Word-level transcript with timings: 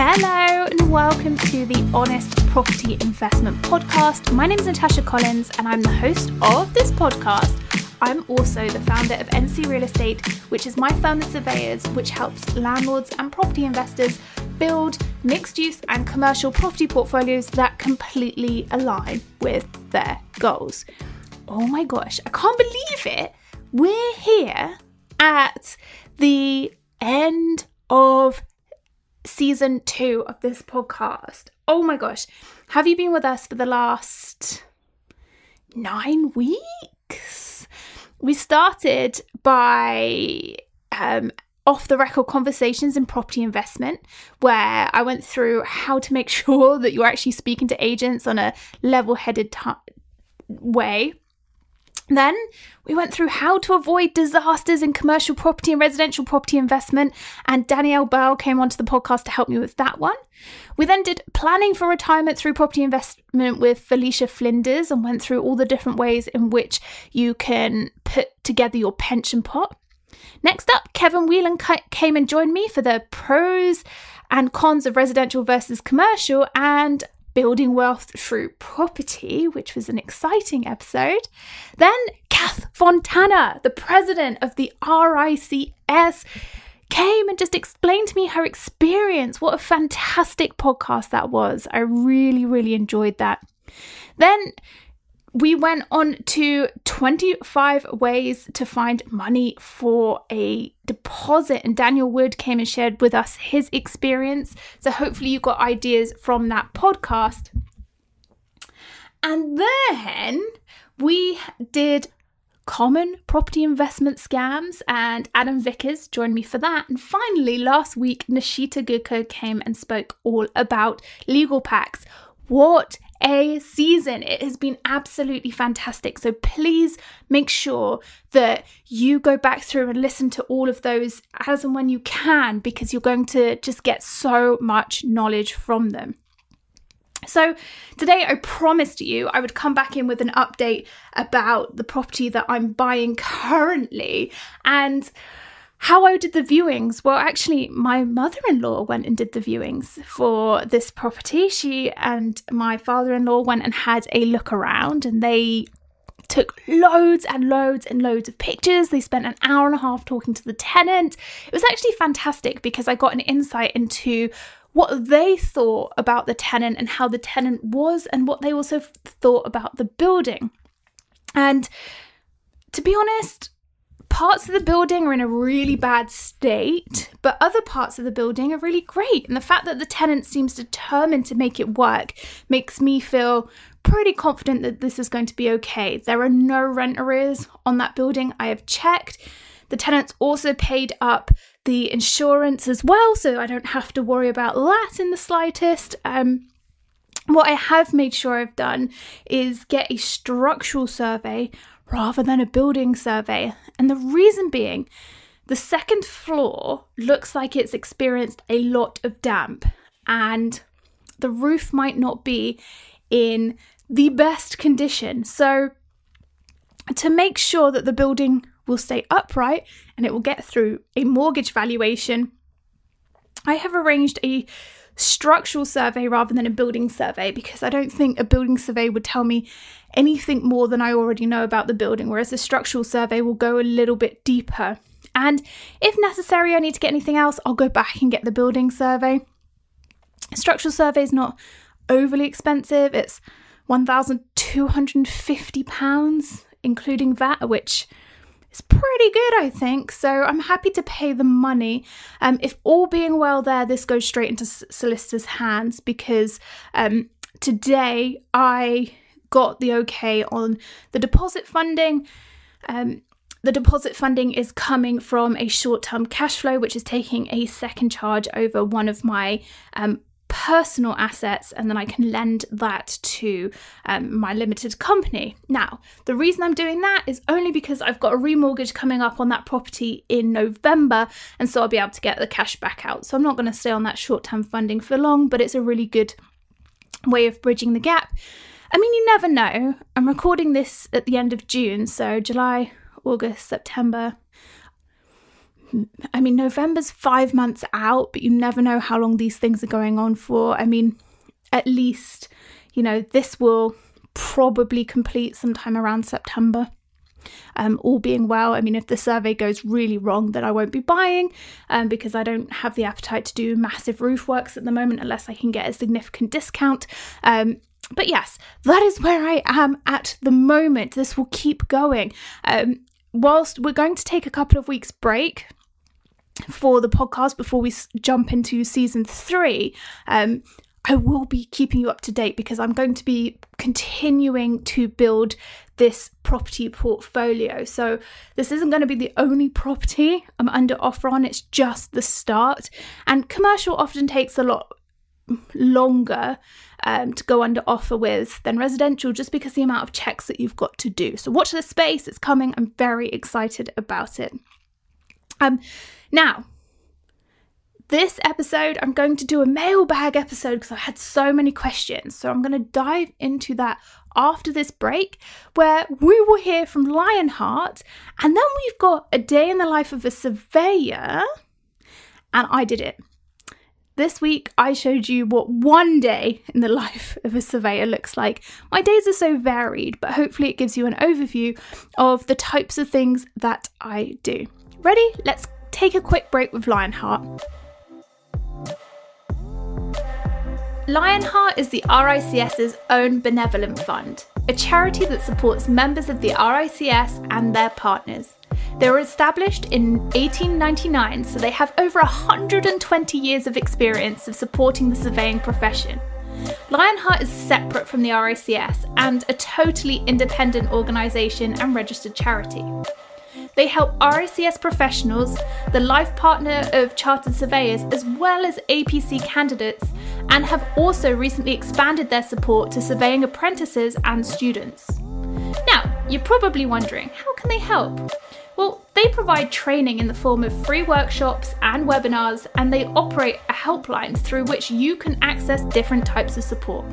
Hello 0.00 0.64
and 0.64 0.92
welcome 0.92 1.36
to 1.36 1.66
the 1.66 1.90
Honest 1.92 2.46
Property 2.46 2.92
Investment 3.00 3.60
Podcast. 3.62 4.32
My 4.32 4.46
name 4.46 4.60
is 4.60 4.66
Natasha 4.66 5.02
Collins 5.02 5.50
and 5.58 5.66
I'm 5.66 5.82
the 5.82 5.92
host 5.92 6.30
of 6.40 6.72
this 6.72 6.92
podcast. 6.92 7.60
I'm 8.00 8.24
also 8.28 8.68
the 8.68 8.78
founder 8.82 9.14
of 9.14 9.26
NC 9.30 9.66
Real 9.66 9.82
Estate, 9.82 10.24
which 10.50 10.68
is 10.68 10.76
my 10.76 10.88
firm 11.00 11.20
of 11.20 11.26
surveyors, 11.32 11.84
which 11.88 12.10
helps 12.10 12.54
landlords 12.54 13.10
and 13.18 13.32
property 13.32 13.64
investors 13.64 14.20
build 14.60 14.98
mixed 15.24 15.58
use 15.58 15.80
and 15.88 16.06
commercial 16.06 16.52
property 16.52 16.86
portfolios 16.86 17.48
that 17.48 17.76
completely 17.80 18.68
align 18.70 19.20
with 19.40 19.66
their 19.90 20.20
goals. 20.38 20.84
Oh 21.48 21.66
my 21.66 21.82
gosh, 21.82 22.20
I 22.24 22.30
can't 22.30 22.56
believe 22.56 23.18
it. 23.18 23.32
We're 23.72 24.14
here 24.14 24.78
at 25.18 25.76
the 26.18 26.72
end 27.00 27.66
of 27.90 28.42
season 29.28 29.80
two 29.84 30.24
of 30.26 30.40
this 30.40 30.62
podcast. 30.62 31.48
Oh 31.66 31.82
my 31.82 31.96
gosh. 31.96 32.26
Have 32.68 32.86
you 32.86 32.96
been 32.96 33.12
with 33.12 33.24
us 33.24 33.46
for 33.46 33.54
the 33.54 33.66
last 33.66 34.64
nine 35.74 36.32
weeks? 36.34 37.68
We 38.20 38.34
started 38.34 39.20
by 39.42 40.56
um, 40.92 41.30
off 41.66 41.86
the 41.88 41.98
record 41.98 42.24
conversations 42.24 42.96
in 42.96 43.06
property 43.06 43.42
investment, 43.42 44.00
where 44.40 44.90
I 44.92 45.02
went 45.02 45.22
through 45.22 45.62
how 45.64 45.98
to 45.98 46.14
make 46.14 46.28
sure 46.40 46.78
that 46.78 46.92
you're 46.92 47.06
actually 47.06 47.32
speaking 47.32 47.68
to 47.68 47.84
agents 47.84 48.26
on 48.26 48.38
a 48.38 48.54
level 48.82 49.14
headed 49.14 49.52
t- 49.52 49.70
way. 50.48 51.14
Then 52.08 52.34
we 52.86 52.94
went 52.94 53.12
through 53.12 53.28
how 53.28 53.58
to 53.58 53.74
avoid 53.74 54.14
disasters 54.14 54.82
in 54.82 54.92
commercial 54.92 55.34
property 55.34 55.72
and 55.72 55.80
residential 55.80 56.24
property 56.24 56.56
investment, 56.56 57.14
and 57.46 57.66
Danielle 57.66 58.06
Bell 58.06 58.34
came 58.34 58.60
onto 58.60 58.76
the 58.76 58.84
podcast 58.84 59.24
to 59.24 59.30
help 59.30 59.48
me 59.48 59.58
with 59.58 59.76
that 59.76 59.98
one. 59.98 60.16
We 60.76 60.86
then 60.86 61.02
did 61.02 61.22
planning 61.34 61.74
for 61.74 61.88
retirement 61.88 62.38
through 62.38 62.54
property 62.54 62.82
investment 62.82 63.58
with 63.58 63.80
Felicia 63.80 64.26
Flinders 64.26 64.90
and 64.90 65.04
went 65.04 65.20
through 65.20 65.42
all 65.42 65.56
the 65.56 65.64
different 65.64 65.98
ways 65.98 66.28
in 66.28 66.50
which 66.50 66.80
you 67.12 67.34
can 67.34 67.90
put 68.04 68.28
together 68.42 68.78
your 68.78 68.92
pension 68.92 69.42
pot. 69.42 69.76
Next 70.42 70.70
up, 70.70 70.92
Kevin 70.92 71.26
Whelan 71.26 71.58
came 71.90 72.16
and 72.16 72.28
joined 72.28 72.52
me 72.52 72.68
for 72.68 72.80
the 72.80 73.04
pros 73.10 73.84
and 74.30 74.52
cons 74.52 74.86
of 74.86 74.96
residential 74.96 75.42
versus 75.42 75.80
commercial, 75.80 76.46
and 76.54 77.04
building 77.40 77.72
wealth 77.72 78.10
through 78.18 78.48
property, 78.58 79.46
which 79.46 79.76
was 79.76 79.88
an 79.88 79.96
exciting 79.96 80.66
episode. 80.66 81.28
Then 81.76 81.94
Kath 82.30 82.66
Fontana, 82.72 83.60
the 83.62 83.70
president 83.70 84.38
of 84.42 84.56
the 84.56 84.72
RICS, 84.82 86.24
came 86.90 87.28
and 87.28 87.38
just 87.38 87.54
explained 87.54 88.08
to 88.08 88.16
me 88.16 88.26
her 88.26 88.44
experience. 88.44 89.40
What 89.40 89.54
a 89.54 89.58
fantastic 89.58 90.56
podcast 90.56 91.10
that 91.10 91.30
was. 91.30 91.68
I 91.70 91.78
really, 91.78 92.44
really 92.44 92.74
enjoyed 92.74 93.18
that. 93.18 93.38
Then 94.16 94.50
we 95.32 95.54
went 95.54 95.84
on 95.90 96.16
to 96.26 96.68
25 96.84 97.86
ways 97.92 98.48
to 98.54 98.64
find 98.64 99.02
money 99.10 99.56
for 99.60 100.22
a 100.30 100.72
deposit, 100.86 101.62
and 101.64 101.76
Daniel 101.76 102.10
Wood 102.10 102.38
came 102.38 102.58
and 102.58 102.68
shared 102.68 103.00
with 103.00 103.14
us 103.14 103.36
his 103.36 103.68
experience. 103.72 104.54
So, 104.80 104.90
hopefully, 104.90 105.30
you 105.30 105.40
got 105.40 105.60
ideas 105.60 106.12
from 106.20 106.48
that 106.48 106.72
podcast. 106.72 107.50
And 109.22 109.58
then 109.58 110.44
we 110.98 111.38
did 111.72 112.08
common 112.66 113.16
property 113.26 113.62
investment 113.64 114.18
scams, 114.18 114.82
and 114.86 115.28
Adam 115.34 115.60
Vickers 115.60 116.08
joined 116.08 116.34
me 116.34 116.42
for 116.42 116.58
that. 116.58 116.86
And 116.88 117.00
finally, 117.00 117.58
last 117.58 117.96
week, 117.96 118.24
Nishita 118.28 118.84
Gurko 118.84 119.28
came 119.28 119.62
and 119.64 119.76
spoke 119.76 120.18
all 120.22 120.46
about 120.54 121.02
legal 121.26 121.60
packs. 121.60 122.04
What 122.46 122.98
a 123.22 123.58
season. 123.58 124.22
It 124.22 124.42
has 124.42 124.56
been 124.56 124.78
absolutely 124.84 125.50
fantastic. 125.50 126.18
So 126.18 126.32
please 126.32 126.96
make 127.28 127.48
sure 127.48 128.00
that 128.32 128.64
you 128.86 129.18
go 129.18 129.36
back 129.36 129.62
through 129.62 129.88
and 129.88 130.00
listen 130.00 130.30
to 130.30 130.42
all 130.44 130.68
of 130.68 130.82
those 130.82 131.22
as 131.46 131.64
and 131.64 131.74
when 131.74 131.88
you 131.88 132.00
can, 132.00 132.58
because 132.60 132.92
you're 132.92 133.00
going 133.00 133.26
to 133.26 133.56
just 133.56 133.82
get 133.82 134.02
so 134.02 134.58
much 134.60 135.04
knowledge 135.04 135.54
from 135.54 135.90
them. 135.90 136.14
So, 137.26 137.56
today 137.96 138.24
I 138.26 138.36
promised 138.36 139.00
you 139.00 139.28
I 139.28 139.40
would 139.40 139.54
come 139.54 139.74
back 139.74 139.96
in 139.96 140.06
with 140.06 140.20
an 140.20 140.30
update 140.30 140.86
about 141.14 141.76
the 141.76 141.84
property 141.84 142.28
that 142.28 142.46
I'm 142.48 142.72
buying 142.72 143.16
currently. 143.16 144.32
And 144.64 145.10
how 145.78 146.04
I 146.04 146.16
did 146.16 146.32
the 146.32 146.42
viewings? 146.42 147.04
Well, 147.04 147.16
actually, 147.16 147.68
my 147.68 148.04
mother 148.04 148.40
in 148.48 148.60
law 148.60 148.82
went 148.82 149.06
and 149.06 149.16
did 149.16 149.32
the 149.32 149.40
viewings 149.40 150.02
for 150.04 150.64
this 150.64 150.90
property. 150.90 151.48
She 151.48 151.92
and 151.92 152.42
my 152.50 152.76
father 152.76 153.14
in 153.14 153.24
law 153.24 153.40
went 153.42 153.62
and 153.62 153.72
had 153.72 154.06
a 154.12 154.24
look 154.24 154.52
around 154.52 155.06
and 155.06 155.22
they 155.22 155.66
took 156.28 156.60
loads 156.68 157.24
and 157.24 157.48
loads 157.48 157.86
and 157.86 158.02
loads 158.02 158.28
of 158.28 158.36
pictures. 158.38 158.88
They 158.88 159.00
spent 159.00 159.24
an 159.24 159.36
hour 159.42 159.66
and 159.66 159.74
a 159.74 159.78
half 159.78 160.04
talking 160.04 160.34
to 160.34 160.44
the 160.44 160.52
tenant. 160.52 161.16
It 161.46 161.52
was 161.52 161.64
actually 161.70 161.92
fantastic 161.92 162.60
because 162.60 162.86
I 162.86 162.94
got 162.94 163.14
an 163.14 163.20
insight 163.20 163.72
into 163.74 164.28
what 164.72 165.06
they 165.06 165.36
thought 165.36 165.92
about 165.96 166.26
the 166.26 166.34
tenant 166.34 166.76
and 166.78 166.88
how 166.88 167.08
the 167.08 167.18
tenant 167.18 167.64
was, 167.64 168.06
and 168.06 168.28
what 168.28 168.42
they 168.42 168.52
also 168.52 168.80
thought 169.04 169.46
about 169.46 169.76
the 169.76 169.86
building. 169.86 170.50
And 171.34 171.68
to 172.72 172.82
be 172.82 172.94
honest, 172.94 173.50
parts 174.08 174.46
of 174.46 174.54
the 174.54 174.60
building 174.60 175.06
are 175.06 175.12
in 175.12 175.20
a 175.20 175.28
really 175.28 175.76
bad 175.76 176.10
state, 176.10 177.10
but 177.22 177.36
other 177.40 177.60
parts 177.62 177.98
of 177.98 178.04
the 178.04 178.10
building 178.10 178.52
are 178.52 178.58
really 178.58 178.80
great. 178.80 179.26
And 179.26 179.36
the 179.36 179.40
fact 179.40 179.64
that 179.66 179.78
the 179.78 179.86
tenant 179.86 180.26
seems 180.26 180.54
determined 180.54 181.26
to 181.26 181.34
make 181.34 181.60
it 181.60 181.78
work 181.78 182.12
makes 182.48 182.80
me 182.80 183.00
feel 183.00 183.50
pretty 183.82 184.12
confident 184.12 184.62
that 184.62 184.80
this 184.80 184.98
is 184.98 185.08
going 185.08 185.26
to 185.26 185.36
be 185.36 185.50
okay. 185.50 185.98
There 185.98 186.20
are 186.22 186.28
no 186.28 186.62
rent 186.62 186.98
arrears 186.98 187.48
on 187.64 187.78
that 187.78 187.96
building. 187.96 188.32
I 188.38 188.48
have 188.48 188.66
checked. 188.66 189.18
The 189.68 189.76
tenants 189.76 190.14
also 190.18 190.54
paid 190.54 190.92
up 191.00 191.30
the 191.64 191.92
insurance 191.92 192.66
as 192.68 192.82
well, 192.82 193.14
so 193.14 193.38
I 193.38 193.46
don't 193.46 193.66
have 193.66 193.92
to 193.94 194.02
worry 194.02 194.28
about 194.28 194.54
that 194.54 194.98
in 194.98 195.10
the 195.10 195.16
slightest. 195.16 195.94
Um, 196.04 196.48
what 197.26 197.46
I 197.46 197.52
have 197.52 197.92
made 197.92 198.14
sure 198.14 198.38
I've 198.38 198.56
done 198.56 198.90
is 199.26 199.64
get 199.64 199.90
a 199.90 199.96
structural 199.96 200.86
survey 200.86 201.50
rather 201.90 202.22
than 202.22 202.40
a 202.40 202.46
building 202.46 202.94
survey. 202.94 203.52
And 203.78 203.88
the 203.88 203.96
reason 203.96 204.50
being, 204.50 204.88
the 205.46 205.56
second 205.56 206.04
floor 206.04 206.84
looks 206.96 207.34
like 207.34 207.56
it's 207.56 207.74
experienced 207.74 208.42
a 208.48 208.62
lot 208.62 209.00
of 209.02 209.22
damp, 209.22 209.64
and 210.06 210.60
the 211.18 211.30
roof 211.30 211.72
might 211.72 211.98
not 211.98 212.24
be 212.24 212.60
in 213.10 213.56
the 213.88 214.10
best 214.10 214.58
condition. 214.58 215.24
So, 215.24 215.70
to 216.94 217.10
make 217.10 217.38
sure 217.38 217.70
that 217.72 217.84
the 217.84 217.92
building 217.92 218.44
will 218.66 218.78
stay 218.78 219.04
upright 219.10 219.64
and 219.96 220.04
it 220.04 220.12
will 220.12 220.20
get 220.20 220.44
through 220.44 220.80
a 220.96 221.04
mortgage 221.04 221.52
valuation, 221.52 222.32
I 223.46 223.54
have 223.54 223.74
arranged 223.74 224.18
a 224.22 224.46
structural 224.96 225.64
survey 225.64 226.08
rather 226.08 226.34
than 226.34 226.46
a 226.46 226.50
building 226.50 226.88
survey 226.88 227.30
because 227.30 227.62
I 227.62 227.70
don't 227.70 227.90
think 227.90 228.18
a 228.18 228.24
building 228.24 228.58
survey 228.58 228.88
would 228.88 229.04
tell 229.04 229.24
me 229.24 229.48
anything 229.98 230.42
more 230.42 230.66
than 230.68 230.80
I 230.80 230.92
already 230.92 231.26
know 231.26 231.44
about 231.44 231.66
the 231.66 231.74
building, 231.74 232.08
whereas 232.08 232.30
the 232.30 232.38
structural 232.38 232.84
survey 232.84 233.20
will 233.20 233.34
go 233.34 233.58
a 233.58 233.62
little 233.62 233.96
bit 233.96 234.24
deeper. 234.24 234.78
And 235.14 235.42
if 235.82 235.94
necessary, 235.98 236.54
I 236.54 236.60
need 236.60 236.72
to 236.74 236.80
get 236.80 236.88
anything 236.88 237.16
else, 237.16 237.40
I'll 237.44 237.54
go 237.54 237.68
back 237.68 238.00
and 238.00 238.10
get 238.10 238.24
the 238.24 238.30
building 238.30 238.70
survey. 238.70 239.20
Structural 240.34 240.72
survey 240.72 241.02
is 241.02 241.12
not 241.12 241.38
overly 241.88 242.26
expensive, 242.26 242.94
it's 242.94 243.20
£1,250, 243.68 246.44
including 246.62 247.14
VAT, 247.14 247.48
which 247.48 247.88
is 248.52 248.60
pretty 248.60 249.10
good, 249.10 249.40
I 249.40 249.50
think. 249.50 249.90
So 249.90 250.22
I'm 250.22 250.40
happy 250.40 250.70
to 250.70 250.82
pay 250.82 251.12
the 251.12 251.24
money. 251.24 251.84
Um, 252.20 252.38
if 252.40 252.56
all 252.62 252.86
being 252.86 253.18
well, 253.18 253.42
there, 253.42 253.66
this 253.66 253.84
goes 253.84 254.06
straight 254.06 254.30
into 254.30 254.46
solicitor's 254.46 255.24
hands 255.24 255.80
because 255.80 256.38
um, 256.72 257.10
today 257.40 258.22
I 258.32 258.92
got 259.30 259.60
the 259.60 259.72
okay 259.74 260.24
on 260.24 260.58
the 260.92 260.98
deposit 260.98 261.46
funding. 261.46 262.06
Um, 262.68 263.02
the 263.42 263.52
deposit 263.52 263.94
funding 263.94 264.32
is 264.32 264.50
coming 264.50 264.98
from 264.98 265.36
a 265.36 265.48
short 265.48 265.82
term 265.82 266.06
cash 266.06 266.38
flow, 266.38 266.58
which 266.58 266.74
is 266.74 266.82
taking 266.82 267.28
a 267.30 267.46
second 267.46 267.90
charge 267.90 268.26
over 268.34 268.64
one 268.64 268.88
of 268.88 269.04
my 269.04 269.42
um, 269.74 270.00
personal 270.28 270.94
assets, 270.98 271.52
and 271.52 271.68
then 271.70 271.76
I 271.76 271.84
can 271.84 272.12
lend 272.12 272.44
that 272.50 272.98
to 273.02 273.50
um, 273.86 274.18
my 274.18 274.34
limited 274.34 274.78
company. 274.78 275.36
Now, 275.48 275.80
the 276.04 276.14
reason 276.14 276.42
I'm 276.42 276.54
doing 276.54 276.80
that 276.80 277.04
is 277.06 277.22
only 277.28 277.50
because 277.50 277.80
I've 277.80 278.00
got 278.00 278.12
a 278.12 278.18
remortgage 278.18 278.74
coming 278.74 279.00
up 279.00 279.20
on 279.20 279.30
that 279.30 279.46
property 279.46 280.04
in 280.08 280.32
November, 280.32 281.08
and 281.38 281.48
so 281.48 281.62
I'll 281.62 281.68
be 281.68 281.78
able 281.78 281.90
to 281.90 282.00
get 282.00 282.18
the 282.18 282.26
cash 282.26 282.56
back 282.56 282.84
out. 282.84 283.06
So 283.06 283.16
I'm 283.16 283.22
not 283.22 283.36
going 283.36 283.46
to 283.46 283.52
stay 283.52 283.70
on 283.70 283.84
that 283.84 283.98
short 283.98 284.24
term 284.24 284.42
funding 284.42 284.80
for 284.80 284.98
long, 284.98 285.28
but 285.28 285.40
it's 285.40 285.54
a 285.54 285.62
really 285.62 285.86
good 285.86 286.14
way 287.06 287.26
of 287.26 287.40
bridging 287.40 287.72
the 287.72 287.80
gap. 287.80 288.12
I 288.70 288.78
mean, 288.78 288.92
you 288.94 289.06
never 289.06 289.28
know. 289.28 289.74
I'm 289.96 290.08
recording 290.08 290.52
this 290.52 290.88
at 290.92 291.06
the 291.06 291.16
end 291.16 291.32
of 291.32 291.46
June, 291.46 291.86
so 291.86 292.20
July, 292.20 292.72
August, 293.04 293.46
September, 293.46 294.16
I 296.14 296.20
mean, 296.20 296.36
November's 296.36 296.90
five 296.90 297.34
months 297.34 297.64
out, 297.72 298.12
but 298.12 298.22
you 298.22 298.30
never 298.30 298.62
know 298.62 298.80
how 298.80 298.98
long 298.98 299.16
these 299.16 299.36
things 299.36 299.62
are 299.62 299.68
going 299.68 299.98
on 299.98 300.14
for. 300.14 300.58
I 300.58 300.64
mean, 300.64 300.96
at 301.52 301.66
least, 301.66 302.28
you 302.74 302.82
know, 302.82 303.02
this 303.12 303.38
will 303.38 303.74
probably 304.14 304.84
complete 304.84 305.36
sometime 305.36 305.76
around 305.76 306.06
September. 306.06 306.70
Um, 307.56 307.78
all 307.82 307.98
being 307.98 308.28
well, 308.28 308.54
I 308.54 308.60
mean, 308.60 308.74
if 308.74 308.86
the 308.86 308.96
survey 308.96 309.34
goes 309.34 309.64
really 309.64 309.98
wrong, 309.98 310.32
then 310.32 310.44
I 310.44 310.52
won't 310.52 310.72
be 310.72 310.80
buying 310.80 311.30
um, 311.68 311.88
because 311.88 312.14
I 312.14 312.22
don't 312.22 312.50
have 312.50 312.74
the 312.74 312.84
appetite 312.84 313.26
to 313.26 313.34
do 313.34 313.56
massive 313.56 314.00
roof 314.00 314.28
works 314.28 314.56
at 314.56 314.64
the 314.64 314.72
moment 314.72 315.00
unless 315.00 315.28
I 315.28 315.34
can 315.34 315.50
get 315.50 315.68
a 315.68 315.72
significant 315.72 316.30
discount. 316.30 316.86
Um, 317.22 317.60
but 317.94 318.08
yes, 318.08 318.38
that 318.64 318.82
is 318.82 319.00
where 319.00 319.26
I 319.26 319.42
am 319.46 319.78
at 319.86 320.16
the 320.22 320.30
moment. 320.30 320.94
This 320.94 321.16
will 321.16 321.28
keep 321.30 321.68
going. 321.68 322.12
Um, 322.44 322.80
whilst 323.12 323.58
we're 323.58 323.72
going 323.72 323.94
to 323.94 324.04
take 324.04 324.26
a 324.26 324.30
couple 324.30 324.58
of 324.58 324.68
weeks 324.68 324.90
break 324.90 325.46
for 326.48 326.80
the 326.80 326.88
podcast 326.88 327.36
before 327.36 327.60
we 327.60 327.72
jump 328.00 328.32
into 328.32 328.64
season 328.64 329.04
three, 329.04 329.74
um, 330.06 330.42
I 330.88 330.94
will 330.94 331.24
be 331.24 331.46
keeping 331.46 331.80
you 331.80 331.90
up 331.90 332.00
to 332.02 332.12
date 332.12 332.36
because 332.36 332.58
I'm 332.58 332.72
going 332.72 332.94
to 332.94 333.04
be 333.04 333.38
continuing 333.58 334.64
to 334.64 334.88
build 334.88 335.34
this 335.76 336.10
property 336.22 336.68
portfolio. 336.68 337.64
So, 337.64 337.98
this 338.36 338.50
isn't 338.52 338.70
going 338.70 338.80
to 338.80 338.86
be 338.86 338.94
the 338.94 339.12
only 339.16 339.48
property 339.48 340.24
I'm 340.38 340.48
under 340.48 340.76
offer 340.80 341.08
on, 341.08 341.24
it's 341.24 341.42
just 341.42 341.92
the 341.92 342.02
start. 342.02 342.70
And 343.06 343.28
commercial 343.28 343.76
often 343.76 344.06
takes 344.06 344.38
a 344.38 344.42
lot 344.42 344.72
longer 345.54 346.38
um, 346.88 347.12
to 347.12 347.22
go 347.24 347.42
under 347.42 347.62
offer 347.66 347.98
with 347.98 348.42
than 348.44 348.56
residential 348.56 349.12
just 349.12 349.30
because 349.30 349.52
the 349.52 349.62
amount 349.62 349.82
of 349.82 349.92
checks 349.92 350.26
that 350.26 350.40
you've 350.40 350.56
got 350.56 350.78
to 350.78 350.88
do. 350.88 351.18
So, 351.18 351.30
watch 351.30 351.50
the 351.50 351.60
space, 351.60 352.08
it's 352.08 352.16
coming. 352.18 352.54
I'm 352.56 352.72
very 352.78 353.10
excited 353.10 353.70
about 353.76 354.18
it. 354.18 354.32
Um, 355.38 355.60
now, 356.10 356.46
this 357.88 358.18
episode, 358.24 358.78
I'm 358.80 358.92
going 358.92 359.16
to 359.16 359.26
do 359.26 359.42
a 359.42 359.46
mailbag 359.46 360.16
episode 360.16 360.54
because 360.54 360.72
I 360.72 360.76
had 360.76 360.96
so 360.96 361.30
many 361.30 361.52
questions. 361.52 362.16
So 362.16 362.30
I'm 362.30 362.40
going 362.40 362.52
to 362.52 362.70
dive 362.70 363.12
into 363.18 363.54
that 363.56 363.78
after 364.16 364.50
this 364.50 364.70
break, 364.70 365.18
where 365.54 365.86
we 366.00 366.20
will 366.22 366.40
hear 366.40 366.64
from 366.64 366.84
Lionheart, 366.84 367.82
and 368.20 368.34
then 368.34 368.44
we've 368.56 368.78
got 368.78 369.08
a 369.12 369.18
day 369.18 369.50
in 369.50 369.58
the 369.58 369.66
life 369.66 369.92
of 369.92 370.06
a 370.06 370.10
surveyor, 370.10 371.22
and 372.32 372.48
I 372.50 372.64
did 372.64 372.80
it. 372.80 372.98
This 373.98 374.20
week, 374.20 374.52
I 374.56 374.74
showed 374.74 375.08
you 375.08 375.26
what 375.26 375.50
one 375.50 375.98
day 375.98 376.40
in 376.54 376.60
the 376.60 376.68
life 376.84 377.18
of 377.24 377.34
a 377.34 377.40
surveyor 377.40 377.84
looks 377.84 378.16
like. 378.16 378.44
My 378.70 378.80
days 378.80 379.08
are 379.08 379.12
so 379.12 379.36
varied, 379.36 379.98
but 380.00 380.12
hopefully, 380.12 380.50
it 380.50 380.56
gives 380.56 380.76
you 380.76 380.86
an 380.86 380.94
overview 380.94 381.58
of 381.98 382.24
the 382.28 382.36
types 382.36 382.78
of 382.78 382.88
things 382.88 383.26
that 383.38 383.68
I 383.80 384.16
do. 384.22 384.46
Ready? 384.82 385.04
Let's 385.24 385.48
take 385.72 385.96
a 385.96 386.00
quick 386.00 386.30
break 386.30 386.52
with 386.52 386.68
Lionheart. 386.68 387.42
Lionheart 390.86 391.58
is 391.58 391.68
the 391.68 391.82
RICS's 391.88 392.76
own 392.90 393.18
benevolent 393.18 393.80
fund, 393.80 394.26
a 394.48 394.52
charity 394.52 395.06
that 395.06 395.22
supports 395.22 395.66
members 395.66 396.08
of 396.08 396.20
the 396.20 396.30
RICS 396.30 397.26
and 397.32 397.52
their 397.52 397.70
partners. 397.70 398.34
They 398.78 398.90
were 398.90 399.00
established 399.00 399.66
in 399.66 399.98
1899, 400.10 401.24
so 401.24 401.40
they 401.40 401.50
have 401.50 401.72
over 401.78 401.98
120 401.98 403.18
years 403.18 403.48
of 403.48 403.56
experience 403.56 404.28
of 404.28 404.36
supporting 404.36 404.88
the 404.88 404.94
surveying 404.94 405.40
profession. 405.40 406.00
Lionheart 406.70 407.22
is 407.22 407.28
separate 407.28 407.88
from 407.88 408.02
the 408.02 408.10
RICS 408.10 408.88
and 408.96 409.24
a 409.28 409.34
totally 409.34 410.04
independent 410.06 410.70
organisation 410.70 411.60
and 411.60 411.74
registered 411.74 412.14
charity. 412.14 412.64
They 413.56 413.66
help 413.66 413.98
RICS 413.98 414.60
professionals, 414.60 415.36
the 415.72 415.80
life 415.80 416.14
partner 416.14 416.62
of 416.72 416.94
chartered 416.94 417.34
surveyors, 417.34 417.82
as 417.92 418.04
well 418.04 418.46
as 418.46 418.60
APC 418.68 419.24
candidates, 419.24 419.84
and 420.28 420.46
have 420.46 420.64
also 420.76 421.12
recently 421.12 421.52
expanded 421.52 422.10
their 422.10 422.22
support 422.22 422.70
to 422.72 422.80
surveying 422.80 423.24
apprentices 423.24 423.96
and 424.04 424.24
students. 424.24 425.00
Now, 425.66 426.04
you're 426.08 426.22
probably 426.22 426.66
wondering 426.66 427.08
how 427.08 427.34
can 427.34 427.48
they 427.48 427.58
help? 427.58 428.12
Well, 428.58 428.84
they 428.94 429.06
provide 429.10 429.52
training 429.52 430.00
in 430.00 430.08
the 430.08 430.14
form 430.14 430.42
of 430.42 430.66
free 430.66 430.82
workshops 430.82 431.54
and 431.62 431.88
webinars, 431.88 432.48
and 432.56 432.72
they 432.72 432.86
operate 432.86 433.36
a 433.48 433.52
helpline 433.52 434.18
through 434.18 434.46
which 434.46 434.68
you 434.68 434.96
can 434.96 435.16
access 435.22 435.62
different 435.66 436.04
types 436.04 436.36
of 436.36 436.42
support. 436.42 436.84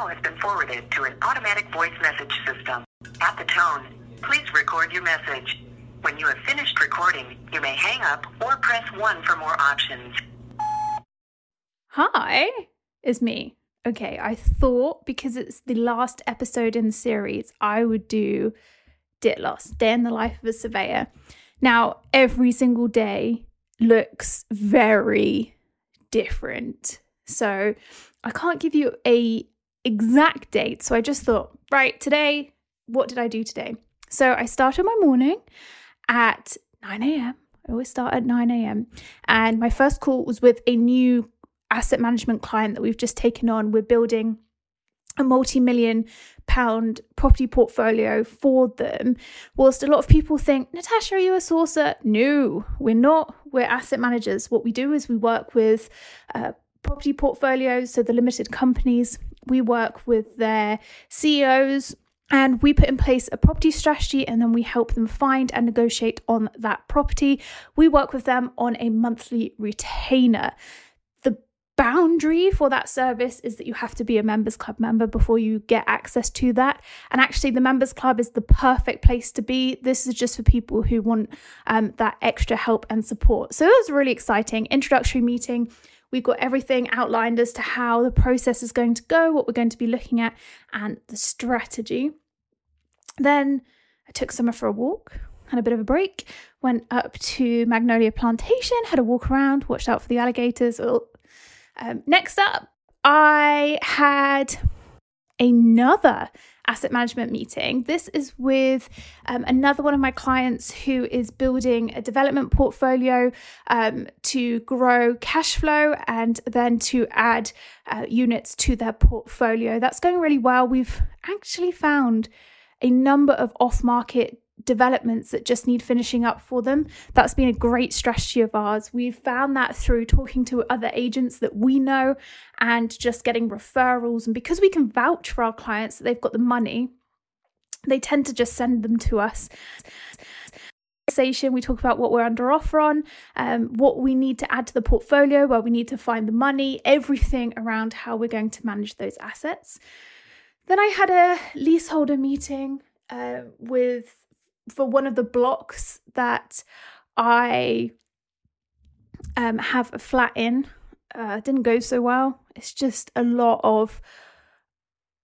call 0.00 0.08
has 0.08 0.20
been 0.22 0.36
forwarded 0.40 0.90
to 0.90 1.02
an 1.04 1.12
automatic 1.20 1.70
voice 1.72 1.92
message 2.00 2.32
system. 2.46 2.84
At 3.20 3.36
the 3.36 3.44
tone, 3.44 3.86
please 4.22 4.50
record 4.54 4.92
your 4.92 5.02
message. 5.02 5.62
When 6.00 6.18
you 6.18 6.26
have 6.26 6.38
finished 6.38 6.80
recording, 6.80 7.36
you 7.52 7.60
may 7.60 7.74
hang 7.74 8.00
up 8.00 8.26
or 8.42 8.56
press 8.56 8.90
1 8.92 9.22
for 9.24 9.36
more 9.36 9.60
options. 9.60 10.16
Hi, 11.88 12.48
is 13.02 13.20
me. 13.20 13.56
Okay, 13.86 14.18
I 14.20 14.34
thought 14.34 15.04
because 15.04 15.36
it's 15.36 15.60
the 15.60 15.74
last 15.74 16.22
episode 16.26 16.76
in 16.76 16.86
the 16.86 16.92
series, 16.92 17.52
I 17.60 17.84
would 17.84 18.08
do 18.08 18.54
DIT 19.20 19.38
Loss, 19.38 19.64
Day 19.70 19.92
in 19.92 20.04
the 20.04 20.10
Life 20.10 20.38
of 20.42 20.48
a 20.48 20.52
Surveyor. 20.54 21.08
Now, 21.60 21.98
every 22.14 22.52
single 22.52 22.88
day 22.88 23.44
looks 23.78 24.46
very 24.50 25.56
different. 26.10 27.00
So 27.26 27.74
I 28.24 28.30
can't 28.30 28.60
give 28.60 28.74
you 28.74 28.94
a 29.06 29.46
exact 29.84 30.50
date. 30.50 30.82
So 30.82 30.94
I 30.94 31.00
just 31.00 31.22
thought, 31.22 31.56
right, 31.70 32.00
today, 32.00 32.52
what 32.86 33.08
did 33.08 33.18
I 33.18 33.28
do 33.28 33.44
today? 33.44 33.76
So 34.08 34.34
I 34.34 34.46
started 34.46 34.84
my 34.84 34.96
morning 35.00 35.36
at 36.08 36.56
9 36.82 37.02
a.m. 37.02 37.34
I 37.68 37.72
always 37.72 37.88
start 37.88 38.14
at 38.14 38.24
9 38.24 38.50
a.m. 38.50 38.86
And 39.28 39.58
my 39.58 39.70
first 39.70 40.00
call 40.00 40.24
was 40.24 40.42
with 40.42 40.60
a 40.66 40.76
new 40.76 41.30
asset 41.70 42.00
management 42.00 42.42
client 42.42 42.74
that 42.74 42.82
we've 42.82 42.96
just 42.96 43.16
taken 43.16 43.48
on. 43.48 43.70
We're 43.70 43.82
building 43.82 44.38
a 45.18 45.24
multi 45.24 45.60
million 45.60 46.06
pound 46.46 47.00
property 47.16 47.46
portfolio 47.46 48.24
for 48.24 48.68
them. 48.76 49.16
Whilst 49.56 49.82
a 49.82 49.86
lot 49.86 49.98
of 49.98 50.08
people 50.08 50.38
think, 50.38 50.72
Natasha, 50.74 51.14
are 51.16 51.18
you 51.18 51.34
a 51.34 51.38
sourcer? 51.38 51.94
No, 52.02 52.64
we're 52.78 52.94
not. 52.94 53.34
We're 53.52 53.62
asset 53.62 54.00
managers. 54.00 54.50
What 54.50 54.64
we 54.64 54.72
do 54.72 54.92
is 54.92 55.08
we 55.08 55.16
work 55.16 55.54
with 55.54 55.90
uh, 56.34 56.52
property 56.82 57.12
portfolios, 57.12 57.92
so 57.92 58.02
the 58.02 58.12
limited 58.12 58.50
companies. 58.50 59.18
We 59.50 59.60
work 59.60 60.06
with 60.06 60.36
their 60.38 60.78
CEOs 61.10 61.96
and 62.30 62.62
we 62.62 62.72
put 62.72 62.88
in 62.88 62.96
place 62.96 63.28
a 63.32 63.36
property 63.36 63.70
strategy 63.70 64.26
and 64.26 64.40
then 64.40 64.52
we 64.52 64.62
help 64.62 64.94
them 64.94 65.06
find 65.06 65.52
and 65.52 65.66
negotiate 65.66 66.20
on 66.28 66.48
that 66.56 66.86
property. 66.86 67.40
We 67.74 67.88
work 67.88 68.12
with 68.12 68.24
them 68.24 68.52
on 68.56 68.76
a 68.78 68.88
monthly 68.88 69.54
retainer. 69.58 70.52
The 71.22 71.38
boundary 71.76 72.52
for 72.52 72.70
that 72.70 72.88
service 72.88 73.40
is 73.40 73.56
that 73.56 73.66
you 73.66 73.74
have 73.74 73.96
to 73.96 74.04
be 74.04 74.16
a 74.16 74.22
members 74.22 74.56
club 74.56 74.78
member 74.78 75.08
before 75.08 75.40
you 75.40 75.58
get 75.60 75.82
access 75.88 76.30
to 76.30 76.52
that. 76.52 76.80
And 77.10 77.20
actually 77.20 77.50
the 77.50 77.60
members 77.60 77.92
club 77.92 78.20
is 78.20 78.30
the 78.30 78.42
perfect 78.42 79.04
place 79.04 79.32
to 79.32 79.42
be. 79.42 79.78
This 79.82 80.06
is 80.06 80.14
just 80.14 80.36
for 80.36 80.44
people 80.44 80.82
who 80.82 81.02
want 81.02 81.30
um, 81.66 81.94
that 81.96 82.16
extra 82.22 82.56
help 82.56 82.86
and 82.88 83.04
support. 83.04 83.54
So 83.54 83.66
it 83.66 83.70
was 83.70 83.90
really 83.90 84.12
exciting. 84.12 84.66
Introductory 84.66 85.20
meeting 85.20 85.68
we've 86.12 86.22
got 86.22 86.38
everything 86.38 86.88
outlined 86.90 87.38
as 87.38 87.52
to 87.52 87.62
how 87.62 88.02
the 88.02 88.10
process 88.10 88.62
is 88.62 88.72
going 88.72 88.94
to 88.94 89.02
go 89.02 89.32
what 89.32 89.46
we're 89.46 89.52
going 89.52 89.70
to 89.70 89.78
be 89.78 89.86
looking 89.86 90.20
at 90.20 90.34
and 90.72 90.98
the 91.08 91.16
strategy. 91.16 92.12
Then 93.18 93.62
i 94.08 94.12
took 94.12 94.32
summer 94.32 94.52
for 94.52 94.66
a 94.66 94.72
walk 94.72 95.20
had 95.46 95.58
a 95.58 95.62
bit 95.62 95.72
of 95.72 95.80
a 95.80 95.84
break 95.84 96.26
went 96.62 96.84
up 96.90 97.18
to 97.18 97.66
magnolia 97.66 98.10
plantation 98.12 98.76
had 98.86 98.98
a 98.98 99.04
walk 99.04 99.30
around 99.30 99.64
watched 99.64 99.88
out 99.88 100.00
for 100.02 100.08
the 100.08 100.18
alligators. 100.18 100.80
Um, 101.80 102.02
next 102.06 102.38
up, 102.38 102.68
I 103.04 103.78
had 103.82 104.58
another 105.38 106.28
asset 106.70 106.92
management 106.92 107.32
meeting. 107.32 107.82
This 107.82 108.06
is 108.08 108.32
with 108.38 108.88
um, 109.26 109.44
another 109.48 109.82
one 109.82 109.92
of 109.92 109.98
my 109.98 110.12
clients 110.12 110.70
who 110.70 111.08
is 111.10 111.28
building 111.32 111.92
a 111.96 112.00
development 112.00 112.52
portfolio 112.52 113.32
um, 113.66 114.06
to 114.22 114.60
grow 114.60 115.16
cash 115.16 115.56
flow 115.56 115.96
and 116.06 116.40
then 116.46 116.78
to 116.90 117.08
add 117.10 117.50
uh, 117.88 118.06
units 118.08 118.54
to 118.54 118.76
their 118.76 118.92
portfolio. 118.92 119.80
That's 119.80 119.98
going 119.98 120.20
really 120.20 120.38
well. 120.38 120.64
We've 120.68 121.02
actually 121.24 121.72
found 121.72 122.28
a 122.80 122.88
number 122.88 123.32
of 123.32 123.52
off 123.58 123.82
market 123.82 124.38
developments 124.64 125.30
that 125.30 125.44
just 125.44 125.66
need 125.66 125.82
finishing 125.82 126.24
up 126.24 126.40
for 126.40 126.62
them. 126.62 126.86
That's 127.14 127.34
been 127.34 127.48
a 127.48 127.52
great 127.52 127.92
strategy 127.92 128.40
of 128.40 128.54
ours. 128.54 128.92
We've 128.92 129.16
found 129.16 129.56
that 129.56 129.76
through 129.76 130.06
talking 130.06 130.44
to 130.46 130.64
other 130.70 130.90
agents 130.92 131.38
that 131.38 131.56
we 131.56 131.78
know 131.78 132.16
and 132.58 132.96
just 132.98 133.24
getting 133.24 133.48
referrals. 133.48 134.26
And 134.26 134.34
because 134.34 134.60
we 134.60 134.70
can 134.70 134.90
vouch 134.90 135.30
for 135.30 135.44
our 135.44 135.52
clients 135.52 135.98
that 135.98 136.04
they've 136.04 136.20
got 136.20 136.32
the 136.32 136.38
money, 136.38 136.90
they 137.86 137.98
tend 137.98 138.26
to 138.26 138.34
just 138.34 138.54
send 138.54 138.82
them 138.82 138.98
to 138.98 139.20
us. 139.20 139.48
We 141.18 141.60
talk 141.60 141.80
about 141.80 141.98
what 141.98 142.12
we're 142.12 142.22
under 142.22 142.52
offer 142.52 142.78
on, 142.78 143.02
um, 143.34 143.74
what 143.74 143.98
we 143.98 144.14
need 144.14 144.38
to 144.38 144.50
add 144.50 144.66
to 144.68 144.74
the 144.74 144.80
portfolio, 144.80 145.46
where 145.46 145.60
we 145.60 145.70
need 145.70 145.88
to 145.88 145.98
find 145.98 146.26
the 146.26 146.32
money, 146.32 146.80
everything 146.84 147.52
around 147.56 147.92
how 147.92 148.16
we're 148.16 148.28
going 148.28 148.50
to 148.50 148.64
manage 148.64 148.96
those 148.96 149.16
assets. 149.18 149.78
Then 150.66 150.78
I 150.78 150.86
had 150.86 151.10
a 151.10 151.38
leaseholder 151.54 152.16
meeting 152.16 152.80
uh, 153.10 153.40
with 153.58 154.16
for 154.70 154.86
one 154.86 155.06
of 155.06 155.14
the 155.14 155.24
blocks 155.24 156.00
that 156.14 156.64
I 157.16 157.90
um, 159.36 159.58
have 159.58 159.92
a 159.92 159.98
flat 159.98 160.32
in. 160.34 160.66
Uh, 161.14 161.40
didn't 161.40 161.62
go 161.62 161.80
so 161.80 162.00
well. 162.00 162.40
It's 162.54 162.72
just 162.72 163.10
a 163.16 163.22
lot 163.22 163.60
of 163.64 164.00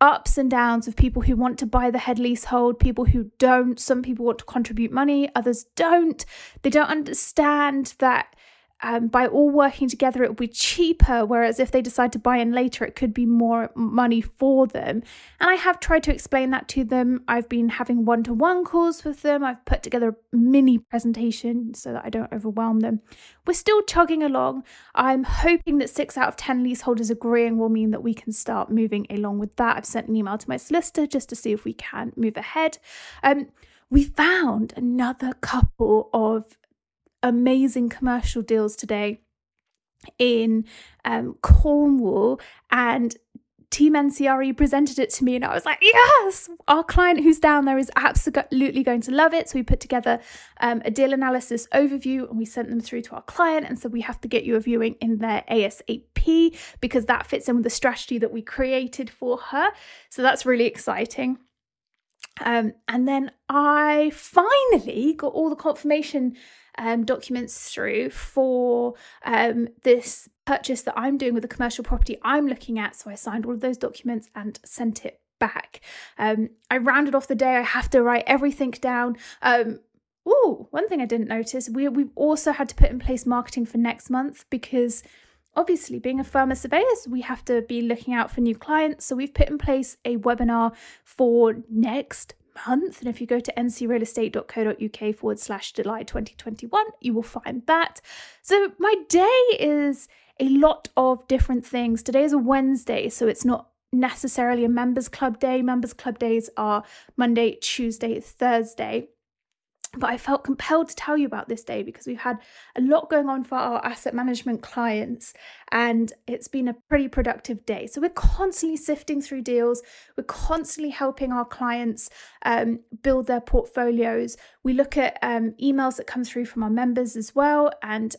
ups 0.00 0.37
and 0.37 0.50
downs 0.50 0.87
of 0.87 0.97
people 0.97 1.23
who 1.23 1.37
want 1.37 1.59
to 1.59 1.67
buy 1.67 1.91
the 1.91 1.99
head 1.99 2.19
leasehold, 2.19 2.79
people 2.79 3.07
who 3.07 3.31
don't. 3.38 3.81
Some 3.81 4.03
people 4.03 4.26
want 4.26 4.38
to 4.38 4.45
contribute 4.45 4.93
money, 4.93 5.31
others 5.35 5.65
don't. 5.75 6.25
They 6.62 6.71
don't 6.71 6.91
understand 6.91 7.95
that 7.99 8.35
um, 8.83 9.09
by 9.09 9.26
all 9.26 9.49
working 9.49 9.88
together, 9.88 10.23
it 10.23 10.28
will 10.28 10.35
be 10.35 10.49
cheaper. 10.49 11.25
Whereas 11.25 11.59
if 11.59 11.71
they 11.71 11.80
decide 11.80 12.12
to 12.12 12.18
buy 12.18 12.37
in 12.37 12.52
later, 12.52 12.85
it 12.85 12.95
could 12.95 13.14
be 13.14 13.25
more 13.25 13.71
money 13.75 14.21
for 14.21 14.66
them. 14.66 15.02
And 15.40 15.50
I 15.50 15.54
have 15.54 15.80
tried 15.80 16.02
to 16.04 16.12
explain 16.12 16.50
that 16.50 16.68
to 16.68 16.85
them. 16.85 17.25
I've 17.26 17.49
been 17.49 17.71
having 17.71 18.04
one 18.04 18.23
to 18.25 18.35
one 18.35 18.64
calls 18.64 19.02
with 19.02 19.23
them. 19.23 19.42
I've 19.42 19.64
put 19.64 19.83
together 19.83 20.11
a 20.11 20.37
mini 20.37 20.78
presentation 20.78 21.73
so 21.73 21.95
that 21.95 22.04
I 22.04 22.11
don't 22.11 22.33
overwhelm 22.33 22.80
them. 22.80 23.00
We're 23.47 23.54
still 23.54 23.83
chugging 23.83 24.23
along. 24.23 24.64
I'm 24.95 25.25
hoping 25.25 25.78
that 25.78 25.88
six 25.88 26.18
out 26.18 26.28
of 26.28 26.37
10 26.37 26.62
leaseholders 26.62 27.09
agreeing 27.09 27.56
will 27.56 27.71
mean 27.71 27.92
that 27.92 28.02
we 28.02 28.12
can 28.12 28.33
start 28.33 28.71
moving 28.71 29.06
along 29.09 29.38
with 29.38 29.56
that. 29.56 29.78
I've 29.78 29.87
sent 29.87 30.09
an 30.09 30.16
email 30.16 30.37
to 30.37 30.49
my 30.49 30.59
solicitor 30.59 31.06
just 31.06 31.30
to 31.30 31.37
see 31.37 31.52
if 31.52 31.64
we 31.64 31.73
can 31.73 32.12
move 32.14 32.37
ahead. 32.37 32.78
Um, 33.23 33.49
we 33.88 34.04
found 34.04 34.75
another 34.76 35.33
couple 35.40 36.11
of 36.12 36.59
amazing 37.26 37.88
commercial 37.88 38.42
deals 38.42 38.76
today 38.76 39.21
in 40.18 40.64
um, 41.04 41.35
Cornwall 41.42 42.40
and 42.71 43.16
Team 43.71 43.95
NCRE 43.95 44.56
presented 44.56 44.99
it 45.00 45.11
to 45.14 45.25
me, 45.25 45.35
and 45.35 45.45
I 45.45 45.52
was 45.52 45.66
like, 45.66 45.80
yes, 45.83 46.49
our 46.68 46.85
client 46.85 47.23
who's 47.23 47.40
down 47.40 47.64
there 47.64 47.78
is 47.78 47.90
absolutely 47.97 48.85
going 48.85 49.00
to 49.02 49.11
love 49.11 49.35
it. 49.35 49.49
So 49.49 49.59
we 49.59 49.64
put 49.64 49.80
together 49.80 50.21
um, 50.61 50.83
a 50.85 50.90
deal 50.90 51.12
analysis 51.12 51.66
overview 51.75 52.28
and 52.28 52.38
we 52.38 52.45
sent 52.45 52.71
them 52.71 52.80
through 52.80 53.02
to 53.02 53.16
our 53.16 53.23
client 53.23 53.66
and 53.66 53.76
said, 53.76 53.92
we 53.92 54.02
have 54.02 54.21
to 54.21 54.28
get 54.28 54.45
you 54.45 54.54
a 54.54 54.61
viewing 54.61 54.95
in 55.00 55.18
their 55.18 55.42
ASAP 55.50 56.56
because 56.80 57.06
that 57.06 57.26
fits 57.26 57.49
in 57.49 57.56
with 57.56 57.64
the 57.64 57.71
strategy 57.71 58.18
that 58.18 58.33
we 58.33 58.40
created 58.40 59.11
for 59.11 59.37
her. 59.37 59.73
So 60.11 60.23
that's 60.23 60.47
really 60.47 60.66
exciting. 60.66 61.38
Um, 62.45 62.73
and 62.87 63.09
then 63.09 63.33
I 63.49 64.11
finally 64.14 65.14
got 65.14 65.33
all 65.33 65.50
the 65.50 65.56
confirmation 65.56 66.37
um, 66.78 67.04
documents 67.04 67.73
through 67.73 68.11
for 68.11 68.95
um, 69.25 69.68
this 69.83 70.28
purchase 70.45 70.83
that 70.83 70.95
I'm 70.97 71.18
doing 71.18 71.35
with 71.35 71.42
the 71.42 71.49
commercial 71.49 71.85
property 71.85 72.18
I'm 72.23 72.47
looking 72.47 72.78
at. 72.78 72.97
So 72.97 73.11
I 73.11 73.14
signed 73.14 73.47
all 73.47 73.52
of 73.52 73.61
those 73.61 73.76
documents 73.76 74.28
and 74.35 74.59
sent 74.64 75.04
it 75.04 75.21
back. 75.38 75.80
Um, 76.18 76.50
I 76.71 76.78
rounded 76.78 77.14
off 77.14 77.28
the 77.28 77.35
day. 77.35 77.56
I 77.56 77.62
have 77.62 77.90
to 77.90 78.02
write 78.02 78.25
everything 78.26 78.71
down. 78.71 79.16
Um, 79.42 79.80
oh, 80.25 80.68
one 80.71 80.88
thing 80.88 81.00
I 81.00 81.06
didn't 81.06 81.28
notice: 81.28 81.68
we 81.68 81.88
we've 81.88 82.11
also 82.14 82.52
had 82.52 82.68
to 82.71 82.75
put 82.75 82.90
in 82.90 82.99
place 82.99 83.26
marketing 83.26 83.66
for 83.66 83.78
next 83.78 84.11
month 84.11 84.45
because 84.50 85.02
obviously 85.54 85.99
being 85.99 86.21
a 86.21 86.25
firm 86.25 86.52
of 86.52 86.59
surveyors 86.59 87.09
we 87.09 87.23
have 87.23 87.42
to 87.42 87.62
be 87.62 87.80
looking 87.80 88.12
out 88.12 88.30
for 88.30 88.42
new 88.42 88.54
clients 88.54 89.06
so 89.06 89.16
we've 89.16 89.33
put 89.33 89.49
in 89.49 89.56
place 89.56 89.97
a 90.04 90.18
webinar 90.18 90.75
for 91.02 91.54
next 91.71 92.35
month. 92.67 93.01
And 93.01 93.09
if 93.09 93.21
you 93.21 93.27
go 93.27 93.41
to 93.41 93.53
ncrealestate.co.uk 93.57 95.17
forward 95.17 95.39
slash 95.39 95.73
July 95.73 96.03
2021, 96.03 96.85
you 97.01 97.15
will 97.15 97.23
find 97.23 97.63
that. 97.67 98.01
So 98.43 98.73
my 98.79 98.95
day 99.09 99.43
is 99.59 100.09
a 100.39 100.49
lot 100.49 100.89
of 100.97 101.27
different 101.29 101.65
things. 101.65 102.03
Today 102.03 102.25
is 102.25 102.33
a 102.33 102.39
Wednesday, 102.39 103.09
so 103.09 103.27
it's 103.27 103.45
not 103.45 103.71
necessarily 103.93 104.65
a 104.65 104.69
members 104.69 105.09
club 105.09 105.39
day. 105.39 105.63
Members 105.63 105.93
club 105.93 106.19
days 106.19 106.51
are 106.57 106.83
Monday, 107.17 107.57
Tuesday, 107.61 108.21
Thursday. 108.21 109.09
But 109.99 110.11
I 110.11 110.19
felt 110.19 110.45
compelled 110.45 110.88
to 110.91 110.97
tell 110.97 111.17
you 111.17 111.26
about 111.26 111.49
this 111.49 111.65
day 111.65 111.83
because 111.83 112.07
we've 112.07 112.19
had 112.19 112.38
a 112.76 112.81
lot 112.81 113.11
going 113.11 113.29
on 113.29 113.45
for 113.45 113.57
our 113.57 113.85
asset 113.85 114.15
management 114.15 114.62
clients 114.62 115.33
and 115.73 116.12
it's 116.26 116.49
been 116.49 116.69
a 116.69 116.76
pretty 116.88 117.09
productive 117.09 117.65
day. 117.65 117.87
So 117.87 118.00
we're 118.00 118.11
constantly 118.11 118.76
sifting 118.76 119.21
through 119.21 119.43
deals, 119.43 119.83
we're 120.17 120.25
constantly 120.25 120.91
helping 120.91 121.33
our 121.33 121.45
clients 121.45 122.11
um, 122.45 122.81
build 123.03 123.26
their 123.26 123.41
portfolios. 123.41 124.37
We 124.62 124.73
look 124.73 124.97
at 124.97 125.19
um, 125.23 125.55
emails 125.62 125.97
that 125.97 126.07
come 126.07 126.25
through 126.25 126.47
from 126.47 126.62
our 126.62 126.71
members 126.71 127.17
as 127.17 127.35
well 127.35 127.73
and 127.83 128.15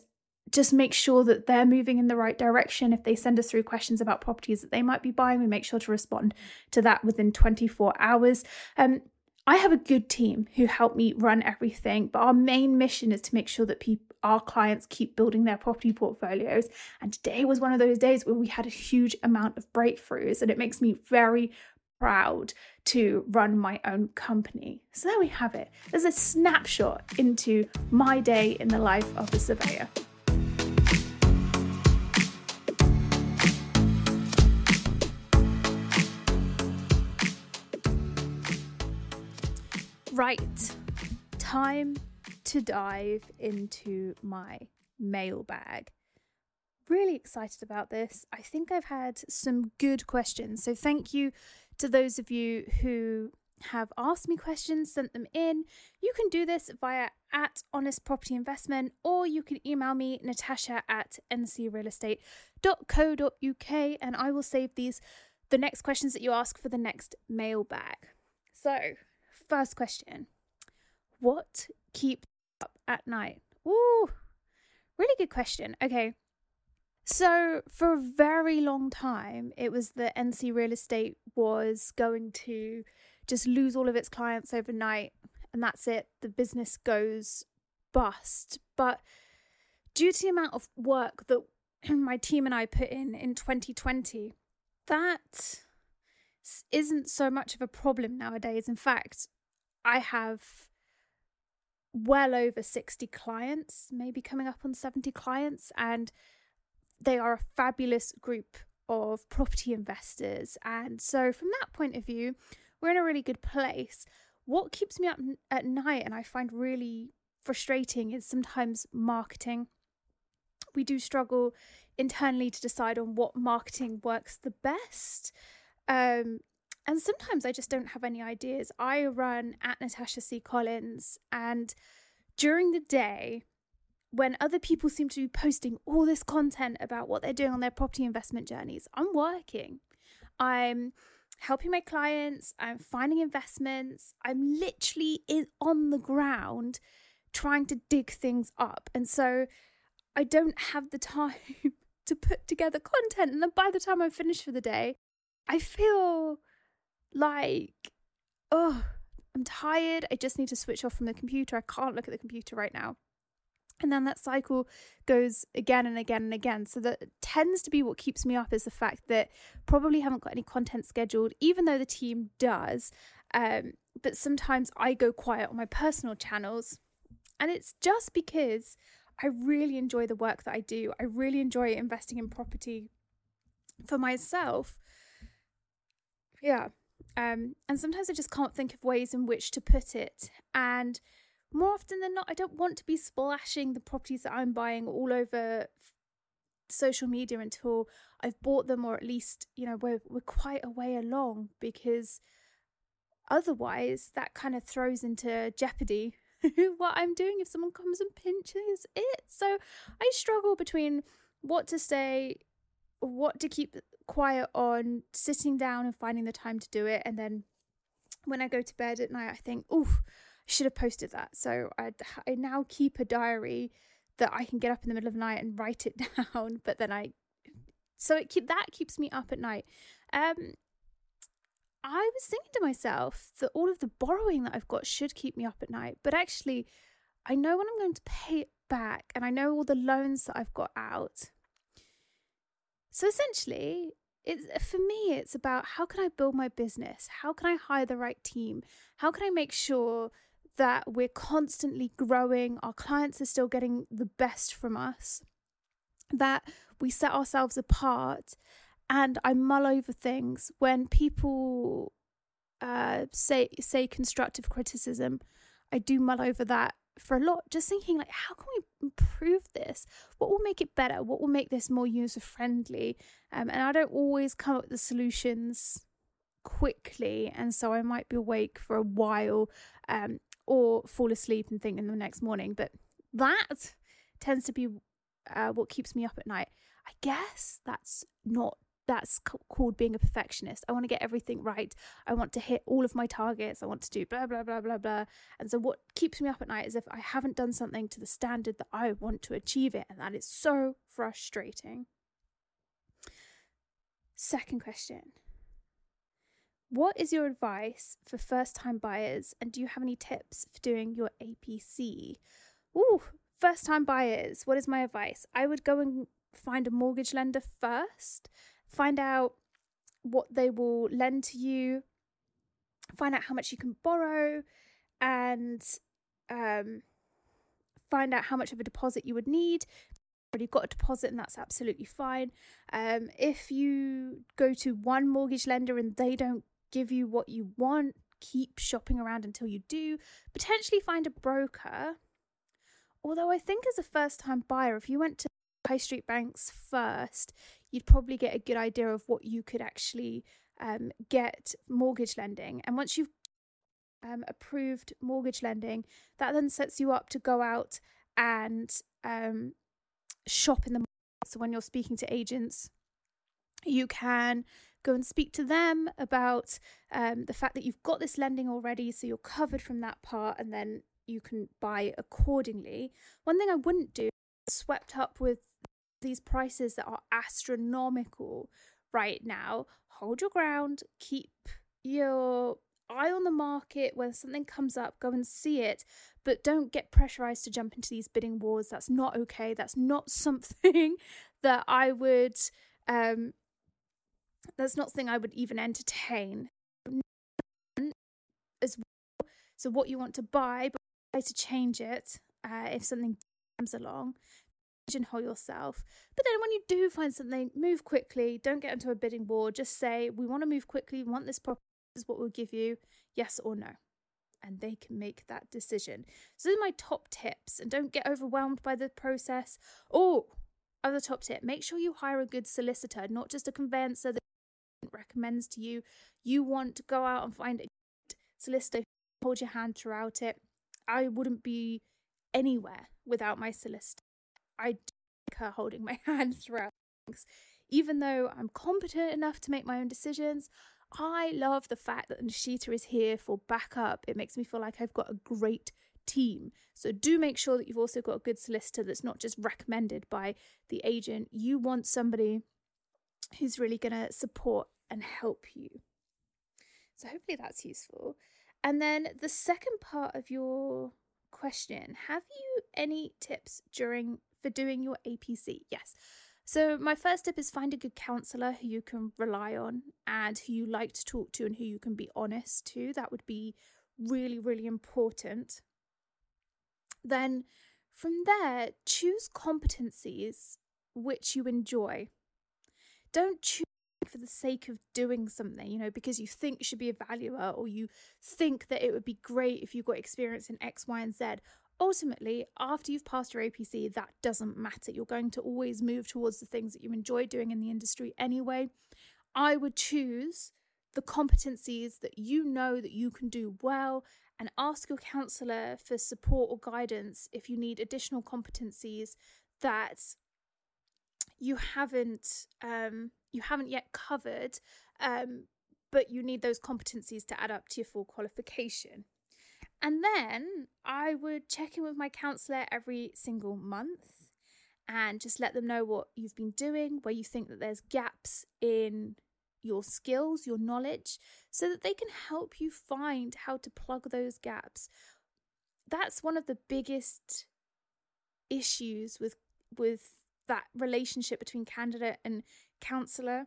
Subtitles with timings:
[0.50, 2.92] just make sure that they're moving in the right direction.
[2.92, 5.64] If they send us through questions about properties that they might be buying, we make
[5.64, 6.34] sure to respond
[6.70, 8.44] to that within 24 hours.
[8.76, 9.02] Um,
[9.48, 13.22] I have a good team who help me run everything, but our main mission is
[13.22, 16.66] to make sure that people our clients keep building their property portfolios.
[17.00, 20.42] And today was one of those days where we had a huge amount of breakthroughs,
[20.42, 21.50] and it makes me very
[21.98, 22.52] proud
[22.86, 24.82] to run my own company.
[24.92, 25.70] So there we have it.
[25.90, 29.88] There's a snapshot into my day in the life of a surveyor.
[40.18, 40.74] Right,
[41.38, 41.96] time
[42.42, 44.58] to dive into my
[44.98, 45.92] mailbag.
[46.88, 48.26] Really excited about this.
[48.32, 50.64] I think I've had some good questions.
[50.64, 51.30] So, thank you
[51.78, 53.30] to those of you who
[53.70, 55.62] have asked me questions, sent them in.
[56.02, 60.82] You can do this via at Honest Property Investment or you can email me, Natasha
[60.88, 65.00] at ncrealestate.co.uk, and I will save these,
[65.50, 68.08] the next questions that you ask for the next mailbag.
[68.52, 68.94] So,
[69.48, 70.26] first question
[71.20, 72.28] What keeps
[72.60, 73.40] up at night?
[73.66, 74.08] Ooh,
[74.98, 75.76] really good question.
[75.82, 76.14] Okay.
[77.04, 82.84] So, for a very long time, it was that NC Real Estate was going to
[83.26, 85.14] just lose all of its clients overnight,
[85.54, 86.08] and that's it.
[86.20, 87.44] The business goes
[87.94, 88.58] bust.
[88.76, 89.00] But
[89.94, 91.40] due to the amount of work that
[91.88, 94.34] my team and I put in in 2020,
[94.86, 95.60] that
[96.72, 98.68] isn't so much of a problem nowadays.
[98.68, 99.28] In fact,
[99.84, 100.68] I have
[101.92, 106.12] well over 60 clients, maybe coming up on 70 clients, and
[107.00, 108.58] they are a fabulous group
[108.88, 110.56] of property investors.
[110.64, 112.34] And so, from that point of view,
[112.80, 114.04] we're in a really good place.
[114.44, 115.18] What keeps me up
[115.50, 119.66] at night and I find really frustrating is sometimes marketing.
[120.74, 121.54] We do struggle
[121.98, 125.32] internally to decide on what marketing works the best.
[125.86, 126.40] Um,
[126.88, 128.72] and sometimes I just don't have any ideas.
[128.78, 130.40] I run at Natasha C.
[130.40, 131.74] Collins, and
[132.38, 133.42] during the day,
[134.10, 137.60] when other people seem to be posting all this content about what they're doing on
[137.60, 139.80] their property investment journeys, I'm working.
[140.40, 140.94] I'm
[141.40, 146.80] helping my clients, I'm finding investments, I'm literally in, on the ground
[147.34, 148.88] trying to dig things up.
[148.94, 149.46] And so
[150.16, 151.34] I don't have the time
[152.06, 153.32] to put together content.
[153.32, 154.96] And then by the time I'm finished for the day,
[155.46, 156.38] I feel
[157.14, 157.92] like,
[158.50, 158.84] oh,
[159.34, 160.06] I'm tired.
[160.10, 161.56] I just need to switch off from the computer.
[161.56, 162.96] I can't look at the computer right now.
[163.80, 164.66] And then that cycle
[165.06, 166.66] goes again and again and again.
[166.66, 169.28] So that tends to be what keeps me up is the fact that
[169.66, 172.90] probably haven't got any content scheduled, even though the team does.
[173.32, 176.78] Um, but sometimes I go quiet on my personal channels.
[177.38, 178.76] And it's just because
[179.22, 180.92] I really enjoy the work that I do.
[180.98, 182.90] I really enjoy investing in property
[183.86, 184.80] for myself.
[186.42, 186.68] Yeah.
[187.16, 190.30] Um, and sometimes I just can't think of ways in which to put it.
[190.54, 191.00] And
[191.52, 194.86] more often than not, I don't want to be splashing the properties that I'm buying
[194.86, 195.66] all over
[196.68, 197.88] social media until
[198.20, 202.20] I've bought them, or at least, you know, we're, we're quite a way along because
[203.30, 206.14] otherwise that kind of throws into jeopardy
[206.76, 209.22] what I'm doing if someone comes and pinches it.
[209.26, 209.58] So
[210.00, 211.02] I struggle between
[211.40, 212.36] what to say,
[213.00, 213.76] what to keep
[214.08, 217.44] quiet on, sitting down and finding the time to do it, and then
[218.24, 221.36] when I go to bed at night, I think, oh, I should have posted that.
[221.36, 221.92] So I,
[222.26, 223.70] I now keep a diary
[224.16, 225.94] that I can get up in the middle of the night and write it
[226.34, 226.60] down.
[226.64, 227.12] But then I,
[227.96, 229.64] so it keep that keeps me up at night.
[230.12, 230.54] Um,
[231.84, 235.36] I was thinking to myself that all of the borrowing that I've got should keep
[235.36, 236.66] me up at night, but actually,
[237.24, 240.24] I know when I'm going to pay it back, and I know all the loans
[240.24, 241.30] that I've got out.
[242.90, 243.92] So essentially,
[244.24, 247.08] it's for me it's about how can I build my business?
[247.22, 248.62] How can I hire the right team?
[248.96, 250.10] How can I make sure
[250.58, 255.22] that we're constantly growing, our clients are still getting the best from us,
[256.12, 256.42] that
[256.80, 258.34] we set ourselves apart.
[258.90, 261.92] And I mull over things when people
[262.60, 265.20] uh, say say constructive criticism.
[265.72, 269.52] I do mull over that for a lot, just thinking like, how can we improve
[269.54, 269.86] this?
[270.18, 271.02] What will make it better?
[271.02, 272.96] What will make this more user friendly?
[273.32, 275.84] Um, and I don't always come up with the solutions
[276.44, 279.50] quickly, and so I might be awake for a while.
[279.88, 282.54] Um, or fall asleep and think in the next morning.
[282.54, 282.72] But
[283.12, 283.74] that
[284.18, 284.68] tends to be
[285.34, 286.48] uh, what keeps me up at night.
[286.86, 288.56] I guess that's not
[288.88, 290.64] that's called being a perfectionist.
[290.68, 291.72] I want to get everything right.
[292.06, 293.62] I want to hit all of my targets.
[293.62, 295.04] I want to do blah blah blah blah blah.
[295.38, 298.00] And so what keeps me up at night is if I haven't done something to
[298.00, 301.86] the standard that I want to achieve it, and that is so frustrating.
[304.16, 305.12] Second question.
[306.70, 310.60] What is your advice for first time buyers and do you have any tips for
[310.60, 312.16] doing your APC?
[312.76, 313.00] Ooh,
[313.38, 315.24] first time buyers, what is my advice?
[315.34, 318.28] I would go and find a mortgage lender first,
[318.68, 319.34] find out
[320.02, 321.82] what they will lend to you,
[322.96, 324.42] find out how much you can borrow,
[325.00, 325.62] and
[326.30, 326.82] um,
[327.90, 329.64] find out how much of a deposit you would need
[330.32, 332.30] already got a deposit and that's absolutely fine.
[332.72, 337.50] Um, if you go to one mortgage lender and they don't give you what you
[337.56, 339.98] want, keep shopping around until you do,
[340.32, 341.96] potentially find a broker.
[343.02, 345.27] Although I think as a first time buyer, if you went to
[345.68, 347.32] high street banks first,
[347.70, 350.24] you'd probably get a good idea of what you could actually
[350.60, 352.62] um, get mortgage lending.
[352.64, 353.08] And once you've
[354.02, 355.84] um, approved mortgage lending,
[356.18, 357.80] that then sets you up to go out
[358.16, 358.70] and
[359.04, 359.52] um,
[360.26, 360.88] shop in the market.
[361.26, 362.70] So when you're speaking to agents,
[363.64, 364.44] you can
[364.84, 366.58] go and speak to them about
[366.92, 370.38] um, the fact that you've got this lending already, so you're covered from that part,
[370.38, 372.92] and then you can buy accordingly.
[373.24, 374.08] One thing I wouldn't do
[374.48, 375.40] swept up with
[376.00, 378.48] these prices that are astronomical
[378.92, 379.66] right now.
[379.88, 381.30] Hold your ground, keep
[381.82, 382.56] your
[382.90, 385.84] eye on the market when something comes up, go and see it,
[386.24, 388.68] but don't get pressurized to jump into these bidding wars.
[388.68, 389.54] That's not okay.
[389.54, 390.96] That's not something
[391.42, 392.36] that I would
[392.88, 393.32] um,
[394.56, 396.48] that's not something I would even entertain.
[398.60, 399.28] As well.
[399.56, 403.16] So what you want to buy, but to change it uh, if something
[403.58, 404.14] comes along.
[404.88, 405.84] Pigeonhole yourself.
[406.16, 408.40] But then when you do find something, move quickly.
[408.42, 409.52] Don't get into a bidding war.
[409.52, 411.02] Just say, we want to move quickly.
[411.02, 411.62] We want this property
[411.94, 412.76] is what we'll give you,
[413.16, 413.72] yes or no.
[414.42, 416.04] And they can make that decision.
[416.36, 417.58] So, those are my top tips.
[417.60, 419.58] And don't get overwhelmed by the process.
[419.92, 420.26] Oh,
[420.84, 424.20] other top tip make sure you hire a good solicitor, not just a conveyancer that
[424.92, 425.82] recommends to you.
[426.24, 427.66] You want to go out and find a
[428.38, 428.84] solicitor
[429.22, 430.36] hold your hand throughout it.
[430.86, 431.80] I wouldn't be
[432.32, 434.02] anywhere without my solicitor.
[434.58, 436.72] I like her holding my hand throughout
[437.06, 437.26] things.
[437.70, 440.48] Even though I'm competent enough to make my own decisions,
[440.98, 444.04] I love the fact that Nishita is here for backup.
[444.08, 445.72] It makes me feel like I've got a great
[446.06, 446.52] team.
[446.74, 450.06] So do make sure that you've also got a good solicitor that's not just recommended
[450.08, 450.34] by
[450.70, 451.28] the agent.
[451.30, 452.40] You want somebody
[453.38, 455.68] who's really going to support and help you.
[456.96, 458.16] So hopefully that's useful.
[458.64, 460.92] And then the second part of your
[461.30, 465.60] question, have you any tips during for doing your APC?
[465.70, 465.94] Yes.
[466.44, 470.38] So my first tip is find a good counselor who you can rely on and
[470.38, 472.92] who you like to talk to and who you can be honest to.
[472.94, 473.54] That would be
[473.98, 475.60] really really important.
[477.04, 477.44] Then
[477.94, 480.56] from there, choose competencies
[480.94, 482.08] which you enjoy.
[483.12, 483.64] Don't choose
[484.06, 487.04] for the sake of doing something, you know, because you think you should be a
[487.08, 487.88] valuer or you
[488.22, 491.24] think that it would be great if you got experience in X, Y, and Z.
[491.80, 494.90] Ultimately, after you've passed your APC, that doesn't matter.
[494.90, 498.14] You're going to always move towards the things that you enjoy doing in the industry
[498.18, 498.68] anyway.
[499.34, 500.52] I would choose
[500.94, 504.04] the competencies that you know that you can do well
[504.40, 509.10] and ask your counselor for support or guidance if you need additional competencies
[509.60, 510.14] that
[511.38, 514.58] you haven't um, you haven't yet covered,
[515.00, 515.44] um,
[515.92, 519.04] but you need those competencies to add up to your full qualification.
[519.80, 524.30] And then I would check in with my counsellor every single month
[524.88, 528.44] and just let them know what you've been doing, where you think that there's gaps
[528.60, 529.16] in
[529.62, 531.18] your skills, your knowledge,
[531.50, 534.88] so that they can help you find how to plug those gaps.
[535.88, 537.46] That's one of the biggest
[538.50, 539.36] issues with
[539.76, 540.12] with
[540.48, 542.42] that relationship between candidate and
[542.80, 543.46] counselor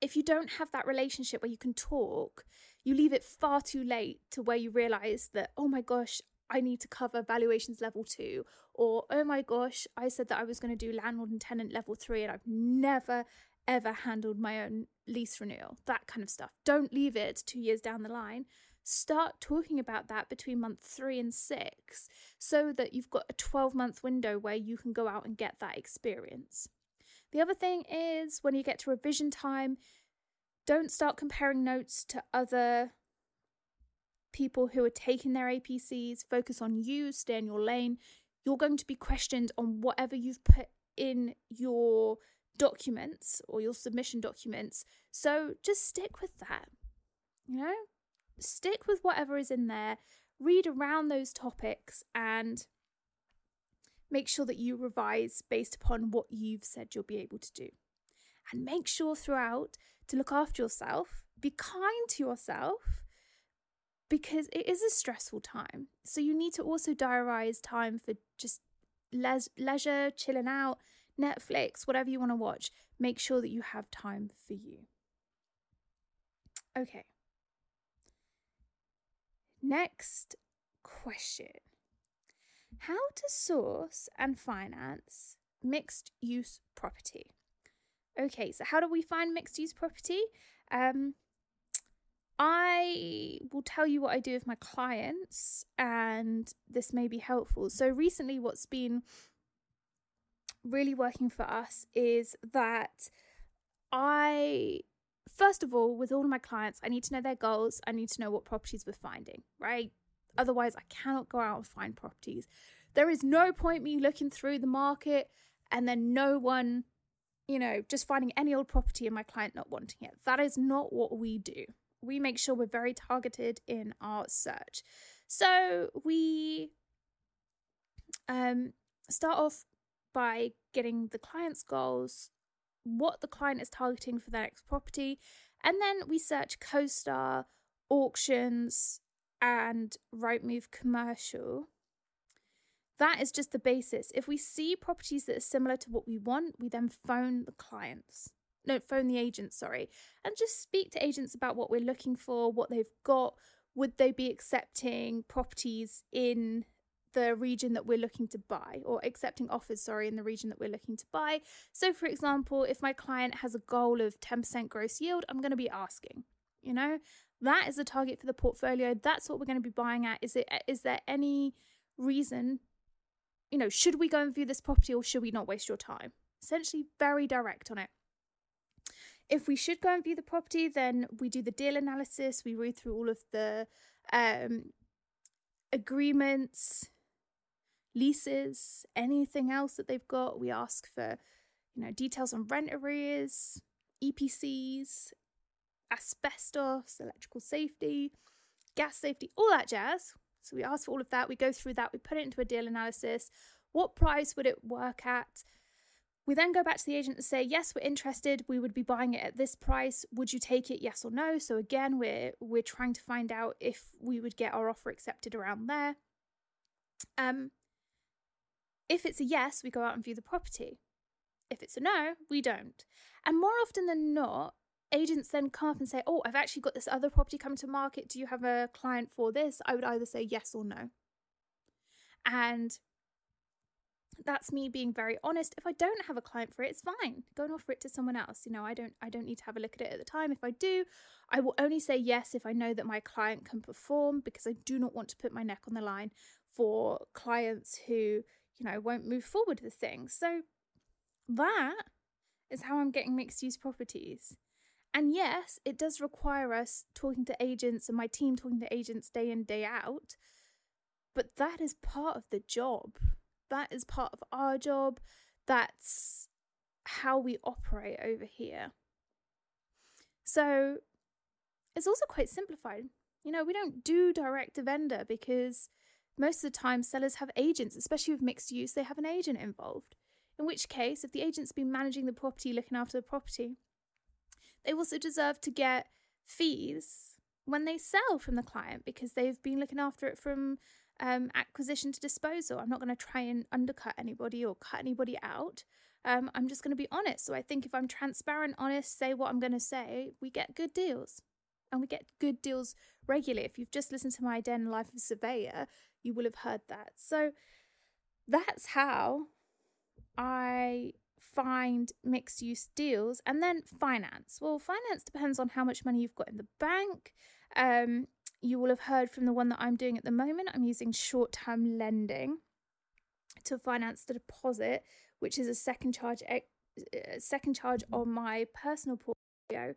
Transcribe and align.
if 0.00 0.16
you 0.16 0.22
don't 0.22 0.50
have 0.52 0.70
that 0.72 0.86
relationship 0.86 1.42
where 1.42 1.50
you 1.50 1.56
can 1.56 1.74
talk 1.74 2.44
you 2.84 2.94
leave 2.94 3.12
it 3.12 3.24
far 3.24 3.60
too 3.60 3.82
late 3.82 4.20
to 4.30 4.42
where 4.42 4.56
you 4.56 4.70
realize 4.70 5.30
that 5.32 5.50
oh 5.56 5.68
my 5.68 5.80
gosh 5.80 6.20
I 6.50 6.60
need 6.60 6.80
to 6.80 6.88
cover 6.88 7.22
valuations 7.22 7.80
level 7.80 8.04
two, 8.04 8.44
or 8.74 9.04
oh 9.10 9.24
my 9.24 9.42
gosh, 9.42 9.86
I 9.96 10.08
said 10.08 10.28
that 10.28 10.38
I 10.38 10.44
was 10.44 10.60
going 10.60 10.76
to 10.76 10.86
do 10.86 10.96
landlord 10.96 11.30
and 11.30 11.40
tenant 11.40 11.72
level 11.72 11.94
three, 11.94 12.22
and 12.22 12.32
I've 12.32 12.46
never 12.46 13.24
ever 13.66 13.92
handled 13.92 14.38
my 14.38 14.62
own 14.62 14.86
lease 15.06 15.40
renewal, 15.40 15.76
that 15.86 16.06
kind 16.06 16.22
of 16.22 16.30
stuff. 16.30 16.50
Don't 16.64 16.92
leave 16.92 17.16
it 17.16 17.42
two 17.44 17.60
years 17.60 17.82
down 17.82 18.02
the 18.02 18.08
line. 18.08 18.46
Start 18.82 19.42
talking 19.42 19.78
about 19.78 20.08
that 20.08 20.30
between 20.30 20.60
month 20.60 20.78
three 20.80 21.18
and 21.18 21.34
six 21.34 22.08
so 22.38 22.72
that 22.72 22.94
you've 22.94 23.10
got 23.10 23.26
a 23.28 23.34
12 23.34 23.74
month 23.74 24.02
window 24.02 24.38
where 24.38 24.54
you 24.54 24.78
can 24.78 24.94
go 24.94 25.06
out 25.06 25.26
and 25.26 25.36
get 25.36 25.56
that 25.60 25.76
experience. 25.76 26.70
The 27.32 27.40
other 27.40 27.54
thing 27.54 27.84
is 27.90 28.38
when 28.42 28.54
you 28.54 28.62
get 28.62 28.78
to 28.80 28.90
revision 28.90 29.30
time, 29.30 29.76
don't 30.66 30.90
start 30.90 31.16
comparing 31.16 31.64
notes 31.64 32.04
to 32.06 32.22
other 32.32 32.92
people 34.32 34.68
who 34.68 34.84
are 34.84 34.90
taking 34.90 35.32
their 35.32 35.46
APCs. 35.46 36.24
Focus 36.28 36.60
on 36.62 36.82
you, 36.82 37.12
stay 37.12 37.38
in 37.38 37.46
your 37.46 37.60
lane. 37.60 37.98
You're 38.44 38.56
going 38.56 38.76
to 38.76 38.86
be 38.86 38.96
questioned 38.96 39.52
on 39.58 39.80
whatever 39.80 40.16
you've 40.16 40.44
put 40.44 40.66
in 40.96 41.34
your 41.50 42.18
documents 42.56 43.40
or 43.48 43.60
your 43.60 43.74
submission 43.74 44.20
documents. 44.20 44.84
So 45.10 45.54
just 45.62 45.88
stick 45.88 46.20
with 46.20 46.36
that. 46.38 46.66
You 47.46 47.62
know, 47.62 47.74
stick 48.38 48.86
with 48.86 49.00
whatever 49.02 49.38
is 49.38 49.50
in 49.50 49.68
there, 49.68 49.98
read 50.38 50.66
around 50.66 51.08
those 51.08 51.32
topics, 51.32 52.04
and 52.14 52.66
make 54.10 54.28
sure 54.28 54.46
that 54.46 54.58
you 54.58 54.76
revise 54.76 55.42
based 55.48 55.74
upon 55.74 56.10
what 56.10 56.26
you've 56.30 56.64
said 56.64 56.94
you'll 56.94 57.04
be 57.04 57.18
able 57.18 57.38
to 57.38 57.52
do. 57.52 57.68
And 58.52 58.64
make 58.64 58.86
sure 58.86 59.14
throughout 59.14 59.76
to 60.08 60.16
look 60.16 60.32
after 60.32 60.62
yourself, 60.62 61.22
be 61.40 61.50
kind 61.50 62.08
to 62.10 62.22
yourself, 62.22 62.80
because 64.08 64.48
it 64.52 64.66
is 64.66 64.82
a 64.82 64.90
stressful 64.90 65.40
time. 65.40 65.88
So 66.04 66.20
you 66.20 66.36
need 66.36 66.54
to 66.54 66.62
also 66.62 66.94
diarize 66.94 67.58
time 67.62 67.98
for 67.98 68.14
just 68.38 68.62
le- 69.12 69.40
leisure, 69.58 70.10
chilling 70.10 70.48
out, 70.48 70.78
Netflix, 71.20 71.86
whatever 71.86 72.08
you 72.08 72.18
want 72.18 72.32
to 72.32 72.36
watch. 72.36 72.70
Make 72.98 73.18
sure 73.18 73.40
that 73.40 73.50
you 73.50 73.62
have 73.62 73.90
time 73.90 74.30
for 74.46 74.54
you. 74.54 74.86
Okay. 76.76 77.04
Next 79.62 80.36
question 80.82 81.48
how 82.80 83.08
to 83.14 83.24
source 83.28 84.08
and 84.18 84.38
finance 84.38 85.36
mixed 85.62 86.12
use 86.20 86.60
property. 86.74 87.26
Okay, 88.20 88.52
so 88.52 88.64
how 88.64 88.80
do 88.80 88.88
we 88.90 89.02
find 89.02 89.32
mixed 89.32 89.58
use 89.58 89.72
property? 89.72 90.20
Um, 90.70 91.14
I 92.38 93.38
will 93.52 93.62
tell 93.62 93.86
you 93.86 94.00
what 94.00 94.12
I 94.12 94.20
do 94.20 94.32
with 94.32 94.46
my 94.46 94.54
clients, 94.56 95.64
and 95.76 96.52
this 96.68 96.92
may 96.92 97.08
be 97.08 97.18
helpful. 97.18 97.68
So, 97.68 97.88
recently, 97.88 98.38
what's 98.38 98.66
been 98.66 99.02
really 100.64 100.94
working 100.94 101.30
for 101.30 101.42
us 101.44 101.86
is 101.94 102.36
that 102.52 103.10
I, 103.90 104.80
first 105.28 105.62
of 105.62 105.74
all, 105.74 105.96
with 105.96 106.12
all 106.12 106.22
of 106.22 106.30
my 106.30 106.38
clients, 106.38 106.80
I 106.82 106.88
need 106.88 107.04
to 107.04 107.14
know 107.14 107.20
their 107.20 107.34
goals, 107.34 107.80
I 107.86 107.92
need 107.92 108.10
to 108.10 108.20
know 108.20 108.30
what 108.30 108.44
properties 108.44 108.84
we're 108.86 108.92
finding, 108.92 109.42
right? 109.58 109.90
Otherwise, 110.38 110.76
I 110.76 110.82
cannot 110.88 111.28
go 111.28 111.40
out 111.40 111.56
and 111.56 111.66
find 111.66 111.96
properties. 111.96 112.46
There 112.94 113.10
is 113.10 113.22
no 113.22 113.52
point 113.52 113.82
me 113.82 113.98
looking 113.98 114.30
through 114.30 114.60
the 114.60 114.66
market 114.66 115.28
and 115.70 115.86
then 115.86 116.14
no 116.14 116.38
one, 116.38 116.84
you 117.46 117.58
know, 117.58 117.82
just 117.88 118.06
finding 118.06 118.32
any 118.36 118.54
old 118.54 118.68
property 118.68 119.06
and 119.06 119.14
my 119.14 119.24
client 119.24 119.54
not 119.54 119.70
wanting 119.70 120.08
it. 120.08 120.14
That 120.24 120.40
is 120.40 120.56
not 120.56 120.92
what 120.92 121.18
we 121.18 121.38
do. 121.38 121.64
We 122.00 122.20
make 122.20 122.38
sure 122.38 122.54
we're 122.54 122.66
very 122.66 122.94
targeted 122.94 123.60
in 123.66 123.92
our 124.00 124.26
search. 124.28 124.82
So 125.26 125.88
we 126.04 126.70
um, 128.28 128.72
start 129.10 129.36
off 129.36 129.64
by 130.14 130.52
getting 130.72 131.08
the 131.08 131.18
client's 131.18 131.62
goals, 131.62 132.30
what 132.84 133.20
the 133.20 133.26
client 133.26 133.60
is 133.60 133.68
targeting 133.68 134.18
for 134.20 134.30
their 134.30 134.42
next 134.42 134.66
property, 134.66 135.18
and 135.62 135.76
then 135.80 136.08
we 136.08 136.18
search 136.18 136.60
CoStar, 136.60 137.44
auctions, 137.90 139.00
and 139.40 139.96
Rightmove 140.14 140.70
commercial. 140.70 141.68
That 142.98 143.20
is 143.20 143.30
just 143.30 143.52
the 143.52 143.58
basis. 143.58 144.10
If 144.14 144.26
we 144.26 144.36
see 144.36 144.74
properties 144.74 145.24
that 145.26 145.36
are 145.36 145.40
similar 145.40 145.76
to 145.76 145.90
what 145.90 146.08
we 146.08 146.18
want, 146.18 146.56
we 146.58 146.68
then 146.68 146.88
phone 146.88 147.44
the 147.44 147.52
clients. 147.52 148.32
No, 148.66 148.80
phone 148.80 149.06
the 149.08 149.18
agents, 149.18 149.56
sorry, 149.56 149.88
and 150.24 150.34
just 150.36 150.60
speak 150.60 150.90
to 150.92 151.04
agents 151.04 151.34
about 151.34 151.56
what 151.56 151.70
we're 151.70 151.80
looking 151.80 152.16
for, 152.16 152.52
what 152.52 152.70
they've 152.70 152.92
got. 153.04 153.34
Would 153.74 153.96
they 153.96 154.10
be 154.10 154.28
accepting 154.28 155.24
properties 155.28 156.02
in 156.12 156.64
the 157.14 157.34
region 157.34 157.72
that 157.74 157.86
we're 157.86 157.96
looking 157.96 158.28
to 158.28 158.38
buy 158.38 158.80
or 158.84 159.00
accepting 159.04 159.48
offers, 159.48 159.80
sorry, 159.80 160.08
in 160.08 160.16
the 160.16 160.22
region 160.22 160.50
that 160.50 160.58
we're 160.58 160.68
looking 160.68 160.96
to 160.96 161.06
buy? 161.12 161.40
So, 161.72 161.92
for 161.92 162.06
example, 162.06 162.64
if 162.64 162.82
my 162.82 162.92
client 162.92 163.36
has 163.36 163.54
a 163.54 163.60
goal 163.60 164.00
of 164.00 164.20
10% 164.20 164.68
gross 164.68 165.00
yield, 165.00 165.24
I'm 165.28 165.40
going 165.40 165.52
to 165.52 165.56
be 165.56 165.70
asking, 165.70 166.24
You 166.62 166.74
know, 166.74 166.98
that 167.40 167.68
is 167.68 167.76
the 167.76 167.84
target 167.84 168.20
for 168.20 168.26
the 168.26 168.34
portfolio. 168.34 168.94
That's 168.94 169.28
what 169.28 169.38
we're 169.38 169.46
going 169.46 169.58
to 169.58 169.62
be 169.62 169.70
buying 169.70 170.06
at. 170.06 170.18
Is 170.22 170.36
it 170.36 170.48
is 170.66 170.82
there 170.82 171.00
any 171.06 171.54
reason, 171.96 172.60
you 173.50 173.58
know, 173.58 173.68
should 173.68 173.98
we 173.98 174.08
go 174.08 174.22
and 174.22 174.34
view 174.34 174.46
this 174.46 174.60
property 174.60 174.94
or 174.94 175.02
should 175.02 175.22
we 175.22 175.30
not 175.30 175.48
waste 175.48 175.68
your 175.68 175.76
time? 175.76 176.12
Essentially, 176.42 176.86
very 176.98 177.26
direct 177.26 177.70
on 177.70 177.78
it. 177.78 177.90
If 179.28 179.46
we 179.46 179.56
should 179.56 179.80
go 179.80 179.92
and 179.92 180.02
view 180.02 180.14
the 180.14 180.22
property, 180.22 180.68
then 180.68 181.06
we 181.20 181.28
do 181.28 181.42
the 181.42 181.50
deal 181.50 181.76
analysis. 181.76 182.42
We 182.44 182.54
read 182.54 182.76
through 182.76 182.94
all 182.94 183.08
of 183.10 183.18
the 183.30 183.66
um, 184.12 184.70
agreements, 185.72 186.88
leases, 187.94 188.86
anything 188.96 189.50
else 189.50 189.74
that 189.74 189.86
they've 189.86 190.08
got. 190.08 190.40
We 190.40 190.50
ask 190.50 190.88
for, 190.90 191.18
you 191.74 191.84
know, 191.84 191.92
details 191.92 192.32
on 192.32 192.46
rent 192.46 192.70
arrears, 192.72 193.60
EPCs, 194.02 195.12
asbestos, 195.92 196.98
electrical 197.00 197.40
safety, 197.40 198.12
gas 198.76 198.96
safety, 198.96 199.30
all 199.36 199.50
that 199.50 199.68
jazz. 199.68 200.14
So 200.42 200.56
we 200.56 200.64
ask 200.64 200.86
for 200.86 200.92
all 200.92 201.00
of 201.00 201.10
that. 201.10 201.28
We 201.28 201.36
go 201.36 201.52
through 201.52 201.74
that. 201.74 201.92
We 201.92 201.98
put 201.98 202.18
it 202.18 202.24
into 202.24 202.40
a 202.40 202.44
deal 202.44 202.66
analysis. 202.66 203.30
What 203.72 203.96
price 203.96 204.36
would 204.36 204.46
it 204.46 204.64
work 204.64 205.04
at? 205.04 205.44
We 206.26 206.34
then 206.34 206.52
go 206.52 206.62
back 206.62 206.76
to 206.76 206.84
the 206.84 206.94
agent 206.94 207.16
and 207.16 207.24
say, 207.24 207.42
yes, 207.42 207.74
we're 207.74 207.86
interested. 207.86 208.44
We 208.48 208.58
would 208.58 208.74
be 208.74 208.82
buying 208.82 209.14
it 209.14 209.22
at 209.24 209.36
this 209.38 209.54
price. 209.54 210.04
Would 210.14 210.32
you 210.32 210.38
take 210.38 210.70
it? 210.70 210.82
Yes 210.82 211.04
or 211.04 211.10
no? 211.10 211.38
So 211.38 211.56
again, 211.56 211.98
we're 211.98 212.32
we're 212.38 212.62
trying 212.62 212.92
to 212.94 213.00
find 213.00 213.32
out 213.32 213.56
if 213.60 213.94
we 213.98 214.20
would 214.20 214.36
get 214.36 214.52
our 214.52 214.68
offer 214.68 214.90
accepted 214.90 215.34
around 215.34 215.68
there. 215.68 215.96
Um, 217.16 217.50
if 218.88 219.06
it's 219.06 219.20
a 219.20 219.24
yes, 219.24 219.62
we 219.64 219.70
go 219.70 219.82
out 219.82 219.94
and 219.94 220.04
view 220.04 220.14
the 220.14 220.22
property. 220.22 220.80
If 221.50 221.62
it's 221.62 221.76
a 221.76 221.80
no, 221.80 222.14
we 222.28 222.42
don't. 222.42 222.84
And 223.24 223.40
more 223.40 223.58
often 223.62 223.86
than 223.86 224.12
not, 224.12 224.54
agents 224.92 225.28
then 225.28 225.50
come 225.50 225.70
up 225.70 225.78
and 225.78 225.88
say, 225.88 226.02
Oh, 226.06 226.22
I've 226.24 226.34
actually 226.34 226.62
got 226.62 226.74
this 226.74 226.88
other 226.90 227.10
property 227.10 227.38
coming 227.38 227.58
to 227.58 227.66
market. 227.66 228.08
Do 228.08 228.18
you 228.18 228.26
have 228.26 228.44
a 228.44 228.68
client 228.72 229.10
for 229.14 229.32
this? 229.32 229.60
I 229.66 229.74
would 229.74 229.84
either 229.84 230.06
say 230.06 230.22
yes 230.22 230.54
or 230.54 230.64
no. 230.64 230.90
And 232.24 232.78
that's 234.24 234.52
me 234.52 234.68
being 234.68 234.92
very 234.92 235.16
honest. 235.22 235.54
If 235.56 235.66
I 235.66 235.72
don't 235.72 236.04
have 236.06 236.16
a 236.16 236.22
client 236.22 236.54
for 236.54 236.62
it, 236.62 236.70
it's 236.70 236.82
fine. 236.82 237.22
Go 237.36 237.44
and 237.44 237.52
offer 237.52 237.72
it 237.72 237.80
to 237.82 237.88
someone 237.88 238.16
else. 238.16 238.42
You 238.44 238.52
know, 238.52 238.64
I 238.64 238.74
don't 238.74 238.92
I 239.00 239.10
don't 239.10 239.24
need 239.24 239.38
to 239.38 239.44
have 239.44 239.56
a 239.56 239.60
look 239.60 239.74
at 239.74 239.80
it 239.80 239.92
at 239.92 239.98
the 239.98 240.04
time. 240.04 240.32
If 240.32 240.42
I 240.42 240.50
do, 240.50 240.84
I 241.30 241.40
will 241.40 241.54
only 241.58 241.80
say 241.80 241.96
yes 241.96 242.34
if 242.34 242.44
I 242.44 242.52
know 242.52 242.74
that 242.74 242.86
my 242.86 243.00
client 243.00 243.44
can 243.44 243.60
perform 243.60 244.20
because 244.24 244.46
I 244.46 244.54
do 244.64 244.78
not 244.78 244.94
want 244.94 245.08
to 245.10 245.16
put 245.16 245.32
my 245.32 245.42
neck 245.42 245.60
on 245.68 245.74
the 245.74 245.80
line 245.80 246.10
for 246.52 247.06
clients 247.12 247.80
who, 247.86 247.94
you 247.94 248.62
know, 248.62 248.80
won't 248.80 249.06
move 249.06 249.24
forward 249.24 249.60
with 249.62 249.74
things. 249.74 250.16
So 250.18 250.42
that 251.28 251.84
is 252.50 252.62
how 252.62 252.78
I'm 252.78 252.90
getting 252.90 253.14
mixed 253.14 253.42
use 253.42 253.56
properties. 253.56 254.36
And 254.94 255.12
yes, 255.12 255.58
it 255.64 255.78
does 255.78 256.00
require 256.00 256.52
us 256.54 256.84
talking 256.94 257.24
to 257.26 257.36
agents 257.40 257.88
and 257.88 257.96
my 257.96 258.06
team 258.06 258.36
talking 258.36 258.60
to 258.60 258.74
agents 258.74 259.10
day 259.10 259.30
in, 259.30 259.44
day 259.44 259.64
out. 259.64 260.16
But 261.14 261.36
that 261.36 261.60
is 261.60 261.74
part 261.74 262.16
of 262.16 262.24
the 262.30 262.42
job. 262.46 262.98
That 263.50 263.72
is 263.72 263.84
part 263.84 264.10
of 264.12 264.22
our 264.32 264.58
job. 264.58 265.00
That's 265.46 266.28
how 266.84 267.18
we 267.18 267.38
operate 267.44 267.98
over 268.04 268.24
here. 268.24 268.72
So 270.24 270.78
it's 271.76 271.86
also 271.86 272.06
quite 272.08 272.28
simplified. 272.28 272.84
You 273.24 273.32
know, 273.32 273.44
we 273.44 273.52
don't 273.52 273.84
do 273.84 274.12
direct 274.12 274.54
to 274.54 274.62
vendor 274.62 275.04
because 275.06 275.68
most 276.18 276.44
of 276.44 276.52
the 276.52 276.58
time 276.58 276.82
sellers 276.82 277.16
have 277.16 277.30
agents, 277.36 277.76
especially 277.76 278.14
with 278.14 278.22
mixed 278.22 278.50
use, 278.50 278.72
they 278.72 278.82
have 278.82 278.98
an 278.98 279.06
agent 279.06 279.38
involved. 279.38 279.96
In 280.38 280.46
which 280.46 280.68
case, 280.68 281.04
if 281.04 281.12
the 281.12 281.22
agent's 281.22 281.52
been 281.52 281.70
managing 281.72 282.06
the 282.06 282.12
property, 282.12 282.52
looking 282.52 282.76
after 282.76 282.98
the 282.98 283.02
property, 283.02 283.56
they 284.64 284.72
also 284.72 284.98
deserve 284.98 285.40
to 285.42 285.50
get 285.50 285.86
fees 286.26 287.18
when 287.44 287.64
they 287.64 287.78
sell 287.78 288.18
from 288.18 288.36
the 288.36 288.42
client 288.42 288.84
because 288.84 289.12
they've 289.12 289.42
been 289.42 289.58
looking 289.58 289.78
after 289.78 290.06
it 290.06 290.18
from 290.18 290.58
um, 291.00 291.30
acquisition 291.34 291.92
to 291.92 292.00
disposal. 292.00 292.58
I'm 292.58 292.68
not 292.68 292.80
going 292.80 292.94
to 292.94 292.96
try 292.96 293.22
and 293.22 293.46
undercut 293.52 293.94
anybody 293.98 294.44
or 294.44 294.54
cut 294.56 294.80
anybody 294.80 295.16
out. 295.22 295.64
Um, 296.04 296.30
I'm 296.34 296.48
just 296.48 296.62
going 296.62 296.70
to 296.70 296.76
be 296.76 296.88
honest. 296.90 297.24
So 297.24 297.34
I 297.34 297.42
think 297.42 297.64
if 297.64 297.74
I'm 297.74 297.88
transparent, 297.88 298.54
honest, 298.58 298.98
say 298.98 299.14
what 299.14 299.30
I'm 299.30 299.40
going 299.40 299.52
to 299.52 299.60
say, 299.60 300.12
we 300.20 300.30
get 300.30 300.54
good 300.54 300.74
deals. 300.74 301.22
And 301.70 301.80
we 301.80 301.86
get 301.86 302.06
good 302.18 302.40
deals 302.40 302.74
regularly. 303.06 303.44
If 303.44 303.58
you've 303.58 303.70
just 303.70 303.92
listened 303.92 304.14
to 304.14 304.24
my 304.24 304.40
Den 304.40 304.70
Life 304.70 304.92
of 304.94 305.00
Surveyor, 305.00 305.66
you 306.02 306.14
will 306.14 306.24
have 306.24 306.36
heard 306.36 306.62
that. 306.68 306.92
So 306.96 307.32
that's 308.26 308.66
how 308.66 309.26
I 310.16 310.92
find 311.20 311.90
mixed 312.04 312.42
use 312.42 312.68
deals 312.74 313.20
and 313.26 313.42
then 313.42 313.62
finance. 313.62 314.38
Well, 314.40 314.58
finance 314.58 315.04
depends 315.04 315.38
on 315.38 315.50
how 315.50 315.64
much 315.64 315.84
money 315.84 316.00
you've 316.00 316.14
got 316.14 316.28
in 316.28 316.36
the 316.36 316.46
bank. 316.58 317.12
Um, 317.56 318.06
you 318.40 318.58
will 318.58 318.68
have 318.68 318.80
heard 318.80 319.10
from 319.10 319.26
the 319.26 319.32
one 319.32 319.48
that 319.48 319.60
I'm 319.60 319.76
doing 319.76 319.98
at 319.98 320.04
the 320.04 320.10
moment. 320.10 320.50
I'm 320.54 320.64
using 320.64 320.92
short 320.92 321.32
term 321.32 321.78
lending 321.78 322.38
to 323.44 323.58
finance 323.58 324.04
the 324.04 324.14
deposit, 324.14 324.82
which 325.18 325.38
is 325.38 325.48
a 325.48 325.54
second 325.54 325.92
charge 325.92 326.22
uh, 326.28 326.38
second 327.18 327.54
charge 327.54 327.82
on 327.92 328.10
my 328.10 328.46
personal 328.54 328.96
portfolio, 328.96 329.74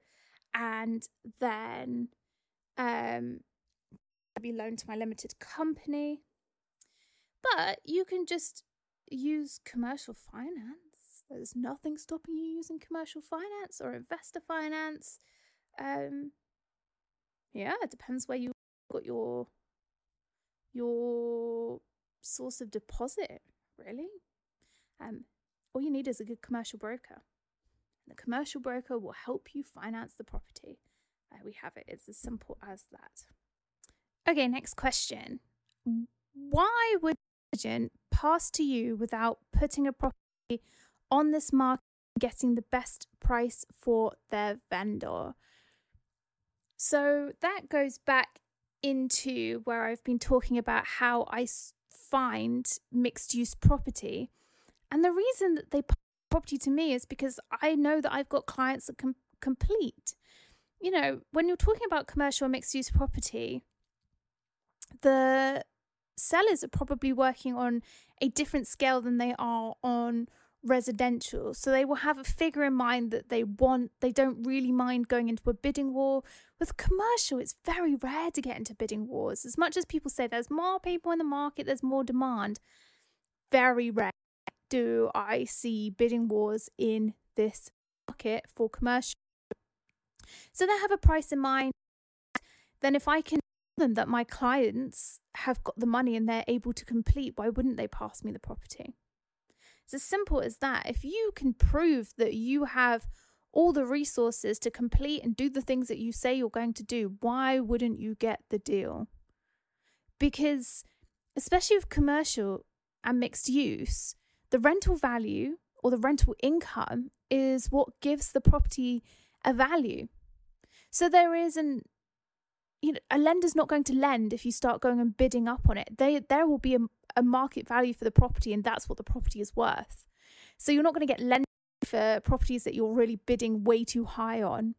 and 0.54 1.08
then 1.40 2.10
um, 2.78 3.40
be 4.42 4.52
loaned 4.52 4.80
to 4.80 4.88
my 4.88 4.96
limited 4.96 5.40
company. 5.40 6.22
But 7.42 7.80
you 7.84 8.06
can 8.06 8.26
just 8.26 8.64
use 9.10 9.60
commercial 9.66 10.14
finance. 10.14 10.91
There's 11.32 11.56
nothing 11.56 11.98
stopping 11.98 12.38
you 12.38 12.46
using 12.46 12.80
commercial 12.80 13.22
finance 13.22 13.80
or 13.82 13.96
investor 13.96 14.42
finance. 14.46 15.20
Um, 15.80 16.32
yeah, 17.54 17.74
it 17.82 17.92
depends 17.92 18.28
where 18.28 18.38
you 18.38 18.52
got 18.92 19.06
your 19.06 19.48
your 20.74 21.80
source 22.22 22.62
of 22.62 22.72
deposit, 22.72 23.42
really. 23.78 24.10
Um, 25.00 25.26
all 25.74 25.82
you 25.82 25.92
need 25.92 26.08
is 26.08 26.20
a 26.20 26.26
good 26.26 26.42
commercial 26.42 26.80
broker. 26.80 27.24
The 28.08 28.16
commercial 28.16 28.62
broker 28.62 28.98
will 29.00 29.14
help 29.26 29.50
you 29.54 29.64
finance 29.64 30.14
the 30.18 30.24
property. 30.24 30.80
Uh, 31.32 31.38
we 31.46 31.56
have 31.62 31.74
it. 31.78 31.86
It's 31.88 32.10
as 32.10 32.18
simple 32.18 32.58
as 32.68 32.86
that. 32.92 33.26
Okay, 34.30 34.48
next 34.48 34.76
question. 34.76 35.40
Why 36.34 36.96
would 37.02 37.16
agent 37.56 37.92
pass 38.12 38.50
to 38.52 38.64
you 38.64 38.96
without 38.96 39.40
putting 39.52 39.88
a 39.88 39.94
property 39.94 40.62
on 41.12 41.32
this 41.32 41.52
market 41.52 41.84
getting 42.20 42.56
the 42.56 42.64
best 42.72 43.08
price 43.20 43.66
for 43.72 44.14
their 44.30 44.60
vendor? 44.70 45.34
So 46.78 47.32
that 47.42 47.70
goes 47.70 48.00
back 48.00 48.40
into 48.82 49.62
where 49.66 49.86
I've 49.86 50.04
been 50.04 50.20
talking 50.20 50.58
about 50.58 50.86
how 50.86 51.28
I 51.30 51.48
find 51.90 52.66
mixed 52.92 53.36
use 53.36 53.54
property. 53.54 54.32
And 54.92 55.06
the 55.06 55.12
reason 55.12 55.56
that 55.56 55.72
they 55.72 55.84
property 56.32 56.58
to 56.58 56.72
me 56.72 56.94
is 56.94 57.06
because 57.06 57.40
I 57.62 57.76
know 57.76 58.02
that 58.02 58.12
I've 58.12 58.30
got 58.30 58.48
clients 58.48 58.88
that 58.88 58.98
can 58.98 59.16
complete. 59.42 60.16
You 60.80 60.90
know, 60.90 61.22
when 61.32 61.48
you're 61.48 61.58
talking 61.58 61.86
about 61.86 62.08
commercial 62.08 62.48
mixed 62.48 62.74
use 62.74 62.90
property, 62.90 63.62
the 65.02 65.64
sellers 66.18 66.64
are 66.64 66.70
probably 66.70 67.14
working 67.14 67.56
on 67.56 67.84
a 68.22 68.30
different 68.30 68.68
scale 68.68 69.02
than 69.02 69.18
they 69.18 69.36
are 69.38 69.76
on 69.84 70.28
residential. 70.64 71.54
So 71.54 71.72
they 71.72 71.86
will 71.86 71.96
have 71.96 72.18
a 72.18 72.24
figure 72.24 72.64
in 72.64 72.74
mind 72.74 73.12
that 73.12 73.30
they 73.30 73.44
want. 73.44 73.92
They 74.00 74.12
don't 74.12 74.44
really 74.44 74.72
mind 74.72 75.08
going 75.08 75.30
into 75.30 75.50
a 75.50 75.54
bidding 75.54 75.94
war. 75.94 76.24
With 76.60 76.78
commercial, 76.78 77.40
it's 77.40 77.56
very 77.66 77.96
rare 77.96 78.32
to 78.32 78.42
get 78.42 78.58
into 78.58 78.76
bidding 78.76 79.08
wars. 79.08 79.46
As 79.46 79.58
much 79.58 79.78
as 79.78 79.86
people 79.86 80.12
say 80.12 80.28
there's 80.28 80.52
more 80.52 80.80
people 80.80 81.12
in 81.12 81.18
the 81.18 81.24
market, 81.24 81.66
there's 81.66 81.84
more 81.84 82.04
demand, 82.04 82.60
very 83.52 83.92
rare 83.92 84.12
do 84.70 85.12
I 85.14 85.44
see 85.44 85.90
bidding 85.90 86.30
wars 86.30 86.70
in 86.78 87.14
this 87.36 87.70
market 88.08 88.46
for 88.56 88.70
commercial. 88.70 89.16
So 90.54 90.66
they 90.66 90.78
have 90.80 90.92
a 90.92 90.98
price 90.98 91.32
in 91.32 91.40
mind. 91.40 91.74
Then 92.80 92.96
if 92.96 93.08
I 93.08 93.22
can 93.22 93.40
tell 93.42 93.88
them 93.88 93.96
that 93.96 94.08
my 94.08 94.24
clients 94.24 95.20
have 95.36 95.64
got 95.64 95.78
the 95.78 95.86
money 95.86 96.16
and 96.16 96.28
they're 96.28 96.46
able 96.48 96.74
to 96.74 96.86
complete, 96.86 97.34
why 97.36 97.50
wouldn't 97.50 97.78
they 97.78 97.88
pass 97.88 98.24
me 98.24 98.32
the 98.32 98.40
property? 98.40 98.96
It's 99.92 100.04
as 100.04 100.08
simple 100.08 100.40
as 100.40 100.58
that. 100.60 100.88
If 100.88 101.04
you 101.04 101.32
can 101.36 101.54
prove 101.54 102.14
that 102.18 102.34
you 102.34 102.64
have 102.64 103.08
all 103.52 103.74
the 103.74 103.86
resources 103.86 104.58
to 104.60 104.72
complete 104.72 105.22
and 105.22 105.36
do 105.36 105.50
the 105.50 105.60
things 105.60 105.90
that 105.90 105.98
you 105.98 106.14
say 106.14 106.34
you're 106.34 106.50
going 106.50 106.74
to 106.76 106.84
do, 106.84 107.18
why 107.20 107.60
wouldn't 107.60 108.00
you 108.00 108.16
get 108.16 108.40
the 108.50 108.58
deal? 108.58 109.10
Because, 110.18 110.86
especially 111.36 111.76
with 111.76 111.90
commercial 111.90 112.66
and 113.04 113.20
mixed 113.20 113.50
use, 113.50 114.16
the 114.50 114.60
rental 114.60 114.96
value 114.96 115.58
or 115.84 115.92
the 115.92 115.98
rental 115.98 116.36
income 116.42 117.12
is 117.30 117.68
what 117.70 118.00
gives 118.00 118.32
the 118.32 118.40
property 118.40 119.04
a 119.44 119.54
value. 119.54 120.08
So 120.90 121.10
there 121.10 121.36
is 121.36 121.58
an 121.58 121.82
you 122.82 122.94
know, 122.94 123.00
a 123.12 123.18
lender's 123.18 123.56
not 123.56 123.68
going 123.68 123.84
to 123.84 123.94
lend 123.94 124.34
if 124.34 124.46
you 124.46 124.52
start 124.52 124.82
going 124.82 125.00
and 125.00 125.16
bidding 125.16 125.48
up 125.48 125.70
on 125.70 125.78
it. 125.78 125.98
They, 125.98 126.20
there 126.20 126.48
will 126.48 126.58
be 126.58 126.76
a, 126.76 126.80
a 127.16 127.24
market 127.24 127.68
value 127.68 127.94
for 127.94 128.04
the 128.04 128.12
property, 128.12 128.54
and 128.54 128.64
that's 128.64 128.88
what 128.90 128.98
the 128.98 129.04
property 129.04 129.42
is 129.42 129.56
worth. 129.56 130.06
So 130.58 130.72
you're 130.72 130.84
not 130.84 130.94
going 130.94 131.08
to 131.08 131.14
get 131.14 131.20
lend 131.20 131.46
for 131.84 132.20
properties 132.24 132.64
that 132.64 132.76
you're 132.76 132.94
really 132.94 133.16
bidding 133.16 133.64
way 133.64 133.84
too 133.84 134.06
high 134.06 134.42
on. 134.42 134.76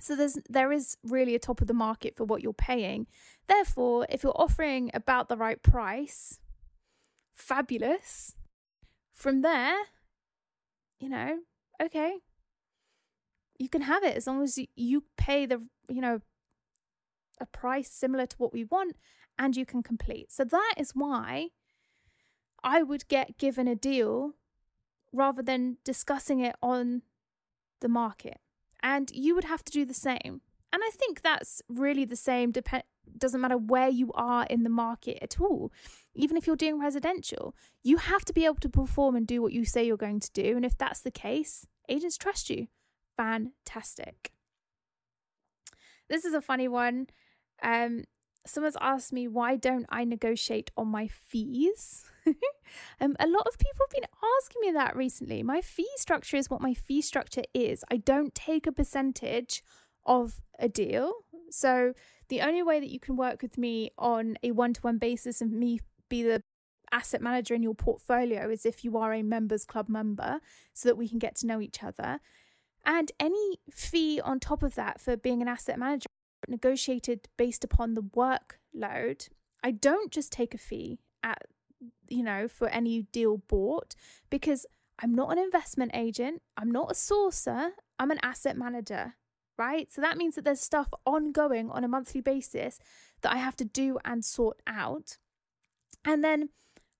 So 0.00 0.14
there's 0.14 0.38
there 0.48 0.72
is 0.72 0.96
really 1.02 1.34
a 1.34 1.38
top 1.38 1.60
of 1.60 1.66
the 1.66 1.74
market 1.74 2.16
for 2.16 2.24
what 2.24 2.42
you're 2.42 2.52
paying. 2.52 3.06
Therefore, 3.48 4.06
if 4.08 4.22
you're 4.22 4.40
offering 4.40 4.90
about 4.94 5.28
the 5.28 5.36
right 5.36 5.62
price, 5.62 6.38
fabulous. 7.34 8.34
From 9.12 9.42
there, 9.42 9.76
you 11.00 11.08
know, 11.08 11.40
okay, 11.82 12.18
you 13.58 13.68
can 13.68 13.82
have 13.82 14.04
it 14.04 14.16
as 14.16 14.26
long 14.26 14.42
as 14.42 14.58
you 14.76 15.04
pay 15.16 15.44
the, 15.44 15.62
you 15.88 16.00
know, 16.00 16.20
a 17.40 17.46
price 17.46 17.90
similar 17.90 18.26
to 18.26 18.36
what 18.36 18.52
we 18.52 18.64
want 18.64 18.96
and 19.38 19.56
you 19.56 19.64
can 19.64 19.82
complete. 19.82 20.32
So 20.32 20.44
that 20.44 20.74
is 20.76 20.92
why 20.94 21.48
I 22.62 22.82
would 22.82 23.08
get 23.08 23.38
given 23.38 23.68
a 23.68 23.76
deal 23.76 24.32
rather 25.12 25.42
than 25.42 25.78
discussing 25.84 26.40
it 26.40 26.56
on 26.62 27.02
the 27.80 27.88
market. 27.88 28.38
And 28.82 29.10
you 29.12 29.34
would 29.34 29.44
have 29.44 29.64
to 29.64 29.72
do 29.72 29.84
the 29.84 29.94
same. 29.94 30.42
And 30.72 30.82
I 30.84 30.90
think 30.92 31.22
that's 31.22 31.62
really 31.68 32.04
the 32.04 32.16
same, 32.16 32.50
depend 32.50 32.84
doesn't 33.16 33.40
matter 33.40 33.56
where 33.56 33.88
you 33.88 34.12
are 34.14 34.44
in 34.50 34.64
the 34.64 34.70
market 34.70 35.18
at 35.22 35.40
all. 35.40 35.72
Even 36.14 36.36
if 36.36 36.46
you're 36.46 36.56
doing 36.56 36.78
residential, 36.78 37.54
you 37.82 37.96
have 37.96 38.24
to 38.26 38.32
be 38.32 38.44
able 38.44 38.56
to 38.56 38.68
perform 38.68 39.16
and 39.16 39.26
do 39.26 39.40
what 39.40 39.52
you 39.52 39.64
say 39.64 39.84
you're 39.86 39.96
going 39.96 40.20
to 40.20 40.30
do. 40.32 40.56
And 40.56 40.64
if 40.64 40.76
that's 40.76 41.00
the 41.00 41.10
case, 41.10 41.66
agents 41.88 42.18
trust 42.18 42.50
you. 42.50 42.68
Fantastic. 43.16 44.30
This 46.08 46.24
is 46.24 46.34
a 46.34 46.40
funny 46.40 46.68
one. 46.68 47.08
Um, 47.62 48.04
someone's 48.46 48.76
asked 48.80 49.12
me 49.12 49.28
why 49.28 49.56
don't 49.56 49.86
I 49.88 50.04
negotiate 50.04 50.70
on 50.76 50.88
my 50.88 51.08
fees? 51.08 52.04
um, 53.00 53.16
a 53.18 53.26
lot 53.26 53.46
of 53.46 53.58
people 53.58 53.86
have 53.86 53.94
been 53.94 54.10
asking 54.40 54.60
me 54.60 54.72
that 54.72 54.96
recently. 54.96 55.42
My 55.42 55.60
fee 55.60 55.88
structure 55.96 56.36
is 56.36 56.50
what 56.50 56.60
my 56.60 56.74
fee 56.74 57.02
structure 57.02 57.44
is. 57.54 57.84
I 57.90 57.96
don't 57.96 58.34
take 58.34 58.66
a 58.66 58.72
percentage 58.72 59.62
of 60.06 60.42
a 60.58 60.68
deal. 60.68 61.12
So 61.50 61.92
the 62.28 62.40
only 62.40 62.62
way 62.62 62.80
that 62.80 62.90
you 62.90 63.00
can 63.00 63.16
work 63.16 63.42
with 63.42 63.58
me 63.58 63.90
on 63.98 64.36
a 64.42 64.52
one 64.52 64.74
to 64.74 64.80
one 64.80 64.98
basis 64.98 65.40
and 65.40 65.52
me 65.52 65.80
be 66.08 66.22
the 66.22 66.42
asset 66.90 67.20
manager 67.20 67.54
in 67.54 67.62
your 67.62 67.74
portfolio 67.74 68.48
is 68.50 68.64
if 68.64 68.84
you 68.84 68.96
are 68.96 69.12
a 69.12 69.22
members 69.22 69.64
club 69.64 69.88
member 69.88 70.40
so 70.72 70.88
that 70.88 70.96
we 70.96 71.08
can 71.08 71.18
get 71.18 71.36
to 71.36 71.46
know 71.46 71.60
each 71.60 71.82
other. 71.82 72.20
And 72.84 73.12
any 73.20 73.58
fee 73.70 74.20
on 74.20 74.40
top 74.40 74.62
of 74.62 74.74
that 74.76 75.00
for 75.00 75.16
being 75.16 75.42
an 75.42 75.48
asset 75.48 75.78
manager 75.78 76.06
negotiated 76.48 77.28
based 77.36 77.64
upon 77.64 77.94
the 77.94 78.02
workload. 78.02 79.28
I 79.62 79.70
don't 79.70 80.10
just 80.10 80.32
take 80.32 80.54
a 80.54 80.58
fee 80.58 81.00
at 81.22 81.42
you 82.08 82.22
know 82.22 82.48
for 82.48 82.68
any 82.68 83.02
deal 83.02 83.38
bought 83.38 83.94
because 84.30 84.66
I'm 85.00 85.14
not 85.14 85.30
an 85.30 85.38
investment 85.38 85.92
agent, 85.94 86.42
I'm 86.56 86.70
not 86.70 86.90
a 86.90 86.94
sourcer, 86.94 87.70
I'm 87.98 88.10
an 88.10 88.18
asset 88.22 88.56
manager, 88.56 89.14
right? 89.56 89.90
So 89.92 90.00
that 90.00 90.16
means 90.16 90.34
that 90.34 90.44
there's 90.44 90.60
stuff 90.60 90.88
ongoing 91.06 91.70
on 91.70 91.84
a 91.84 91.88
monthly 91.88 92.20
basis 92.20 92.78
that 93.22 93.32
I 93.32 93.36
have 93.36 93.56
to 93.56 93.64
do 93.64 93.98
and 94.04 94.24
sort 94.24 94.60
out. 94.66 95.18
And 96.04 96.24
then 96.24 96.48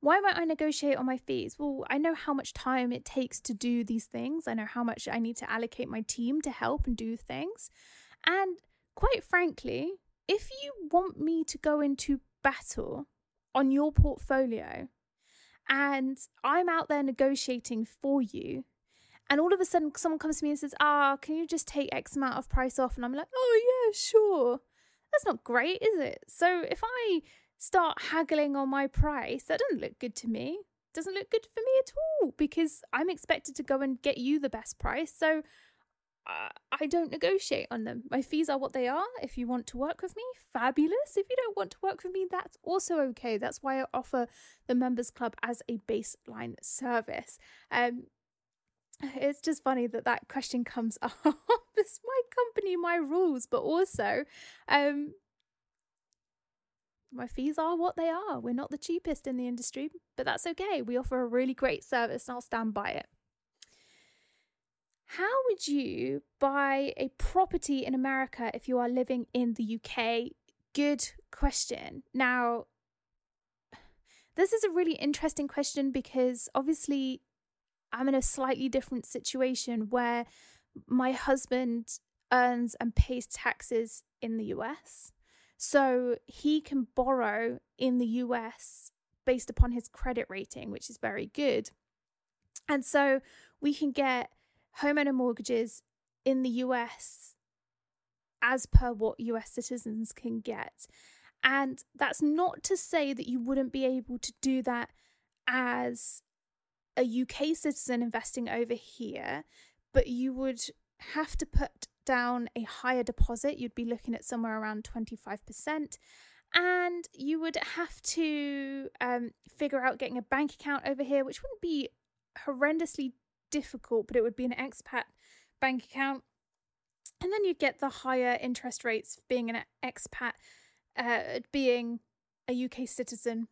why 0.01 0.21
might 0.21 0.39
I 0.39 0.45
negotiate 0.45 0.97
on 0.97 1.07
my 1.07 1.17
fees? 1.17 1.57
Well, 1.59 1.85
I 1.91 1.99
know 1.99 2.15
how 2.15 2.33
much 2.33 2.53
time 2.53 2.93
it 2.93 3.05
takes 3.05 3.41
to 3.41 3.55
do 3.55 3.83
these 3.83 4.07
things. 4.07 4.47
I 4.47 4.55
know 4.55 4.65
how 4.65 4.85
much 4.85 5.09
I 5.11 5.19
need 5.19 5.37
to 5.39 5.51
allocate 5.51 5.89
my 5.89 6.03
team 6.03 6.41
to 6.43 6.51
help 6.51 6.87
and 6.87 6.97
do 6.97 7.17
things. 7.17 7.71
And 8.25 8.59
quite 8.99 9.23
frankly, 9.23 9.93
if 10.27 10.51
you 10.61 10.73
want 10.91 11.21
me 11.21 11.45
to 11.45 11.57
go 11.57 11.81
into 11.81 12.21
battle 12.43 13.07
on 13.55 13.71
your 13.71 13.93
portfolio 13.93 14.89
and 15.69 16.19
I'm 16.43 16.69
out 16.69 16.89
there 16.89 17.05
negotiating 17.05 17.85
for 17.85 18.21
you, 18.21 18.65
and 19.31 19.41
all 19.41 19.55
of 19.55 19.61
a 19.61 19.65
sudden 19.65 19.93
someone 19.97 20.19
comes 20.19 20.41
to 20.41 20.45
me 20.45 20.51
and 20.51 20.59
says, 20.59 20.75
Ah, 20.81 21.17
can 21.23 21.37
you 21.37 21.47
just 21.47 21.69
take 21.69 21.91
X 21.93 22.17
amount 22.17 22.39
of 22.39 22.49
price 22.49 22.77
off? 22.77 22.97
And 22.97 23.05
I'm 23.05 23.15
like, 23.15 23.29
Oh, 23.33 23.61
yeah, 23.69 23.93
sure. 23.95 24.61
That's 25.13 25.25
not 25.25 25.45
great, 25.45 25.81
is 25.81 26.01
it? 26.01 26.25
So 26.27 26.65
if 26.69 26.81
I 26.83 27.21
start 27.57 28.03
haggling 28.11 28.57
on 28.57 28.69
my 28.69 28.89
price, 28.89 29.45
that 29.45 29.61
doesn't 29.61 29.81
look 29.81 30.01
good 30.01 30.17
to 30.17 30.29
me. 30.29 30.59
Doesn't 30.93 31.15
look 31.15 31.31
good 31.31 31.47
for 31.55 31.61
me 31.61 31.73
at 31.79 31.93
all 32.21 32.35
because 32.37 32.83
I'm 32.93 33.09
expected 33.09 33.55
to 33.57 33.63
go 33.63 33.81
and 33.81 34.03
get 34.03 34.19
you 34.19 34.41
the 34.41 34.51
best 34.51 34.81
price. 34.81 35.15
So 35.17 35.43
I 36.29 36.87
don't 36.87 37.11
negotiate 37.11 37.69
on 37.71 37.85
them. 37.85 38.03
My 38.11 38.21
fees 38.23 38.49
are 38.49 38.59
what 38.59 38.73
they 38.73 38.87
are. 38.87 39.07
If 39.23 39.39
you 39.39 39.47
want 39.47 39.67
to 39.69 39.79
work 39.79 40.03
with 40.03 40.15
me, 40.15 40.23
fabulous. 40.53 41.17
If 41.17 41.27
you 41.31 41.37
don't 41.37 41.57
want 41.57 41.71
to 41.73 41.79
work 41.83 42.03
with 42.03 42.13
me, 42.13 42.27
that's 42.31 42.59
also 42.63 42.99
okay. 43.01 43.39
That's 43.39 43.63
why 43.63 43.81
I 43.81 43.87
offer 43.95 44.27
the 44.67 44.75
members 44.75 45.11
club 45.11 45.35
as 45.43 45.63
a 45.69 45.79
baseline 45.89 46.55
service. 46.63 47.39
Um, 47.71 48.05
it's 49.01 49.41
just 49.41 49.65
funny 49.65 49.87
that 49.87 50.05
that 50.05 50.29
question 50.29 50.65
comes 50.65 50.99
up. 51.03 51.13
it's 51.77 52.01
my 52.05 52.21
company, 52.35 52.77
my 52.77 52.97
rules, 52.97 53.47
but 53.47 53.61
also, 53.61 54.25
um, 54.69 55.15
my 57.11 57.27
fees 57.27 57.59
are 57.59 57.77
what 57.77 57.97
they 57.97 58.09
are. 58.09 58.39
We're 58.39 58.53
not 58.53 58.71
the 58.71 58.79
cheapest 58.79 59.27
in 59.27 59.39
the 59.39 59.49
industry, 59.49 59.89
but 60.17 60.27
that's 60.27 60.47
okay. 60.47 60.83
We 60.83 60.97
offer 60.99 61.21
a 61.21 61.27
really 61.27 61.55
great 61.55 61.83
service, 61.83 62.29
and 62.29 62.35
I'll 62.35 62.43
stand 62.43 62.75
by 62.75 62.91
it. 62.91 63.07
How 65.13 65.31
would 65.49 65.67
you 65.67 66.23
buy 66.39 66.93
a 66.99 67.09
property 67.17 67.85
in 67.85 67.95
America 67.95 68.51
if 68.53 68.69
you 68.69 68.79
are 68.79 68.91
living 68.91 69.27
in 69.33 69.55
the 69.55 69.81
UK? 69.81 70.33
Good 70.75 71.13
question. 71.31 72.03
Now, 72.13 72.67
this 74.37 74.53
is 74.53 74.65
a 74.65 74.71
really 74.71 74.97
interesting 74.97 75.49
question 75.49 75.91
because 75.93 76.51
obviously 76.55 77.23
I'm 77.91 78.07
in 78.09 78.15
a 78.15 78.21
slightly 78.21 78.69
different 78.69 79.07
situation 79.07 79.89
where 79.89 80.27
my 80.87 81.13
husband 81.13 81.87
earns 82.31 82.77
and 82.79 82.95
pays 82.95 83.27
taxes 83.27 84.03
in 84.21 84.37
the 84.37 84.45
US. 84.57 85.13
So 85.57 86.17
he 86.27 86.61
can 86.61 86.87
borrow 86.95 87.61
in 87.79 87.97
the 87.97 88.07
US 88.07 88.93
based 89.25 89.49
upon 89.49 89.73
his 89.73 89.89
credit 89.89 90.27
rating, 90.29 90.71
which 90.71 90.91
is 90.91 90.99
very 90.99 91.31
good. 91.33 91.71
And 92.69 92.85
so 92.85 93.21
we 93.59 93.73
can 93.73 93.91
get 93.91 94.31
homeowner 94.83 95.15
mortgages 95.15 95.83
in 96.25 96.43
the 96.43 96.51
US 96.51 97.35
as 98.43 98.67
per 98.67 98.93
what 98.93 99.19
US 99.19 99.51
citizens 99.51 100.13
can 100.13 100.41
get. 100.41 100.87
And 101.43 101.83
that's 101.95 102.23
not 102.23 102.63
to 102.65 102.77
say 102.77 103.13
that 103.13 103.29
you 103.29 103.41
wouldn't 103.41 103.73
be 103.73 103.85
able 103.85 104.19
to 104.19 104.33
do 104.41 104.63
that 104.63 104.91
as 105.49 106.23
a 106.97 107.23
UK 107.23 107.57
citizen 107.57 108.03
investing 108.03 108.49
over 108.49 108.75
here, 108.75 109.45
but 109.95 110.09
you 110.09 110.33
would 110.33 110.61
have 111.15 111.37
to 111.37 111.47
put 111.47 111.87
down 112.05 112.49
a 112.57 112.63
higher 112.63 113.03
deposit. 113.03 113.59
You'd 113.59 113.75
be 113.75 113.85
looking 113.85 114.15
at 114.15 114.25
somewhere 114.25 114.61
around 114.61 114.85
25%. 114.85 115.97
And 116.55 117.09
you 117.13 117.41
would 117.41 117.57
have 117.77 118.01
to 118.03 118.89
um, 119.01 119.31
figure 119.49 119.85
out 119.85 119.99
getting 119.99 120.19
a 120.19 120.23
bank 120.23 120.55
account 120.55 120.85
over 120.87 121.03
here, 121.03 121.25
which 121.25 121.43
wouldn't 121.43 121.61
be 121.61 121.91
horrendously 122.47 123.13
difficult, 123.51 124.07
but 124.07 124.17
it 124.17 124.23
would 124.23 124.37
be 124.37 124.45
an 124.45 124.55
expat 124.55 125.05
bank 125.61 125.85
account. 125.85 126.23
And 127.21 127.33
then 127.33 127.45
you'd 127.45 127.59
get 127.59 127.81
the 127.81 127.89
higher 127.89 128.39
interest 128.41 128.85
rates 128.85 129.19
being 129.29 129.51
an 129.51 129.63
expat, 129.85 130.33
uh, 130.97 131.41
being 131.53 132.01
a 132.49 132.65
UK 132.65 132.89
citizen. 132.89 133.49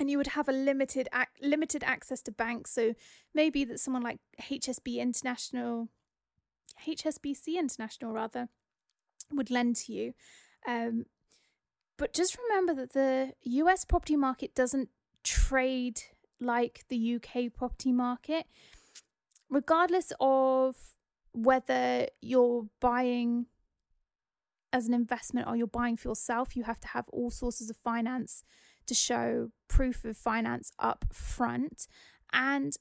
And 0.00 0.10
you 0.10 0.16
would 0.16 0.28
have 0.28 0.48
a 0.48 0.52
limited 0.52 1.08
ac- 1.14 1.26
limited 1.40 1.82
access 1.84 2.22
to 2.22 2.32
banks. 2.32 2.72
So 2.72 2.94
maybe 3.34 3.64
that 3.64 3.80
someone 3.80 4.02
like 4.02 4.18
HSB 4.40 4.98
International, 4.98 5.88
HSBC 6.86 7.56
International 7.58 8.12
rather, 8.12 8.48
would 9.32 9.50
lend 9.50 9.76
to 9.76 9.92
you. 9.92 10.14
Um, 10.66 11.06
but 11.96 12.12
just 12.12 12.38
remember 12.48 12.74
that 12.74 12.92
the 12.92 13.32
US 13.42 13.84
property 13.84 14.16
market 14.16 14.54
doesn't 14.54 14.88
trade 15.24 16.00
like 16.40 16.84
the 16.88 17.16
UK 17.16 17.52
property 17.52 17.92
market 17.92 18.46
regardless 19.50 20.12
of 20.20 20.76
whether 21.32 22.06
you're 22.20 22.66
buying 22.80 23.46
as 24.72 24.86
an 24.86 24.94
investment 24.94 25.48
or 25.48 25.56
you're 25.56 25.66
buying 25.66 25.96
for 25.96 26.08
yourself, 26.08 26.56
you 26.56 26.64
have 26.64 26.80
to 26.80 26.88
have 26.88 27.08
all 27.10 27.30
sources 27.30 27.70
of 27.70 27.76
finance 27.76 28.42
to 28.86 28.94
show 28.94 29.50
proof 29.68 30.04
of 30.04 30.16
finance 30.16 30.72
up 30.78 31.06
front. 31.12 31.86
And 32.32 32.76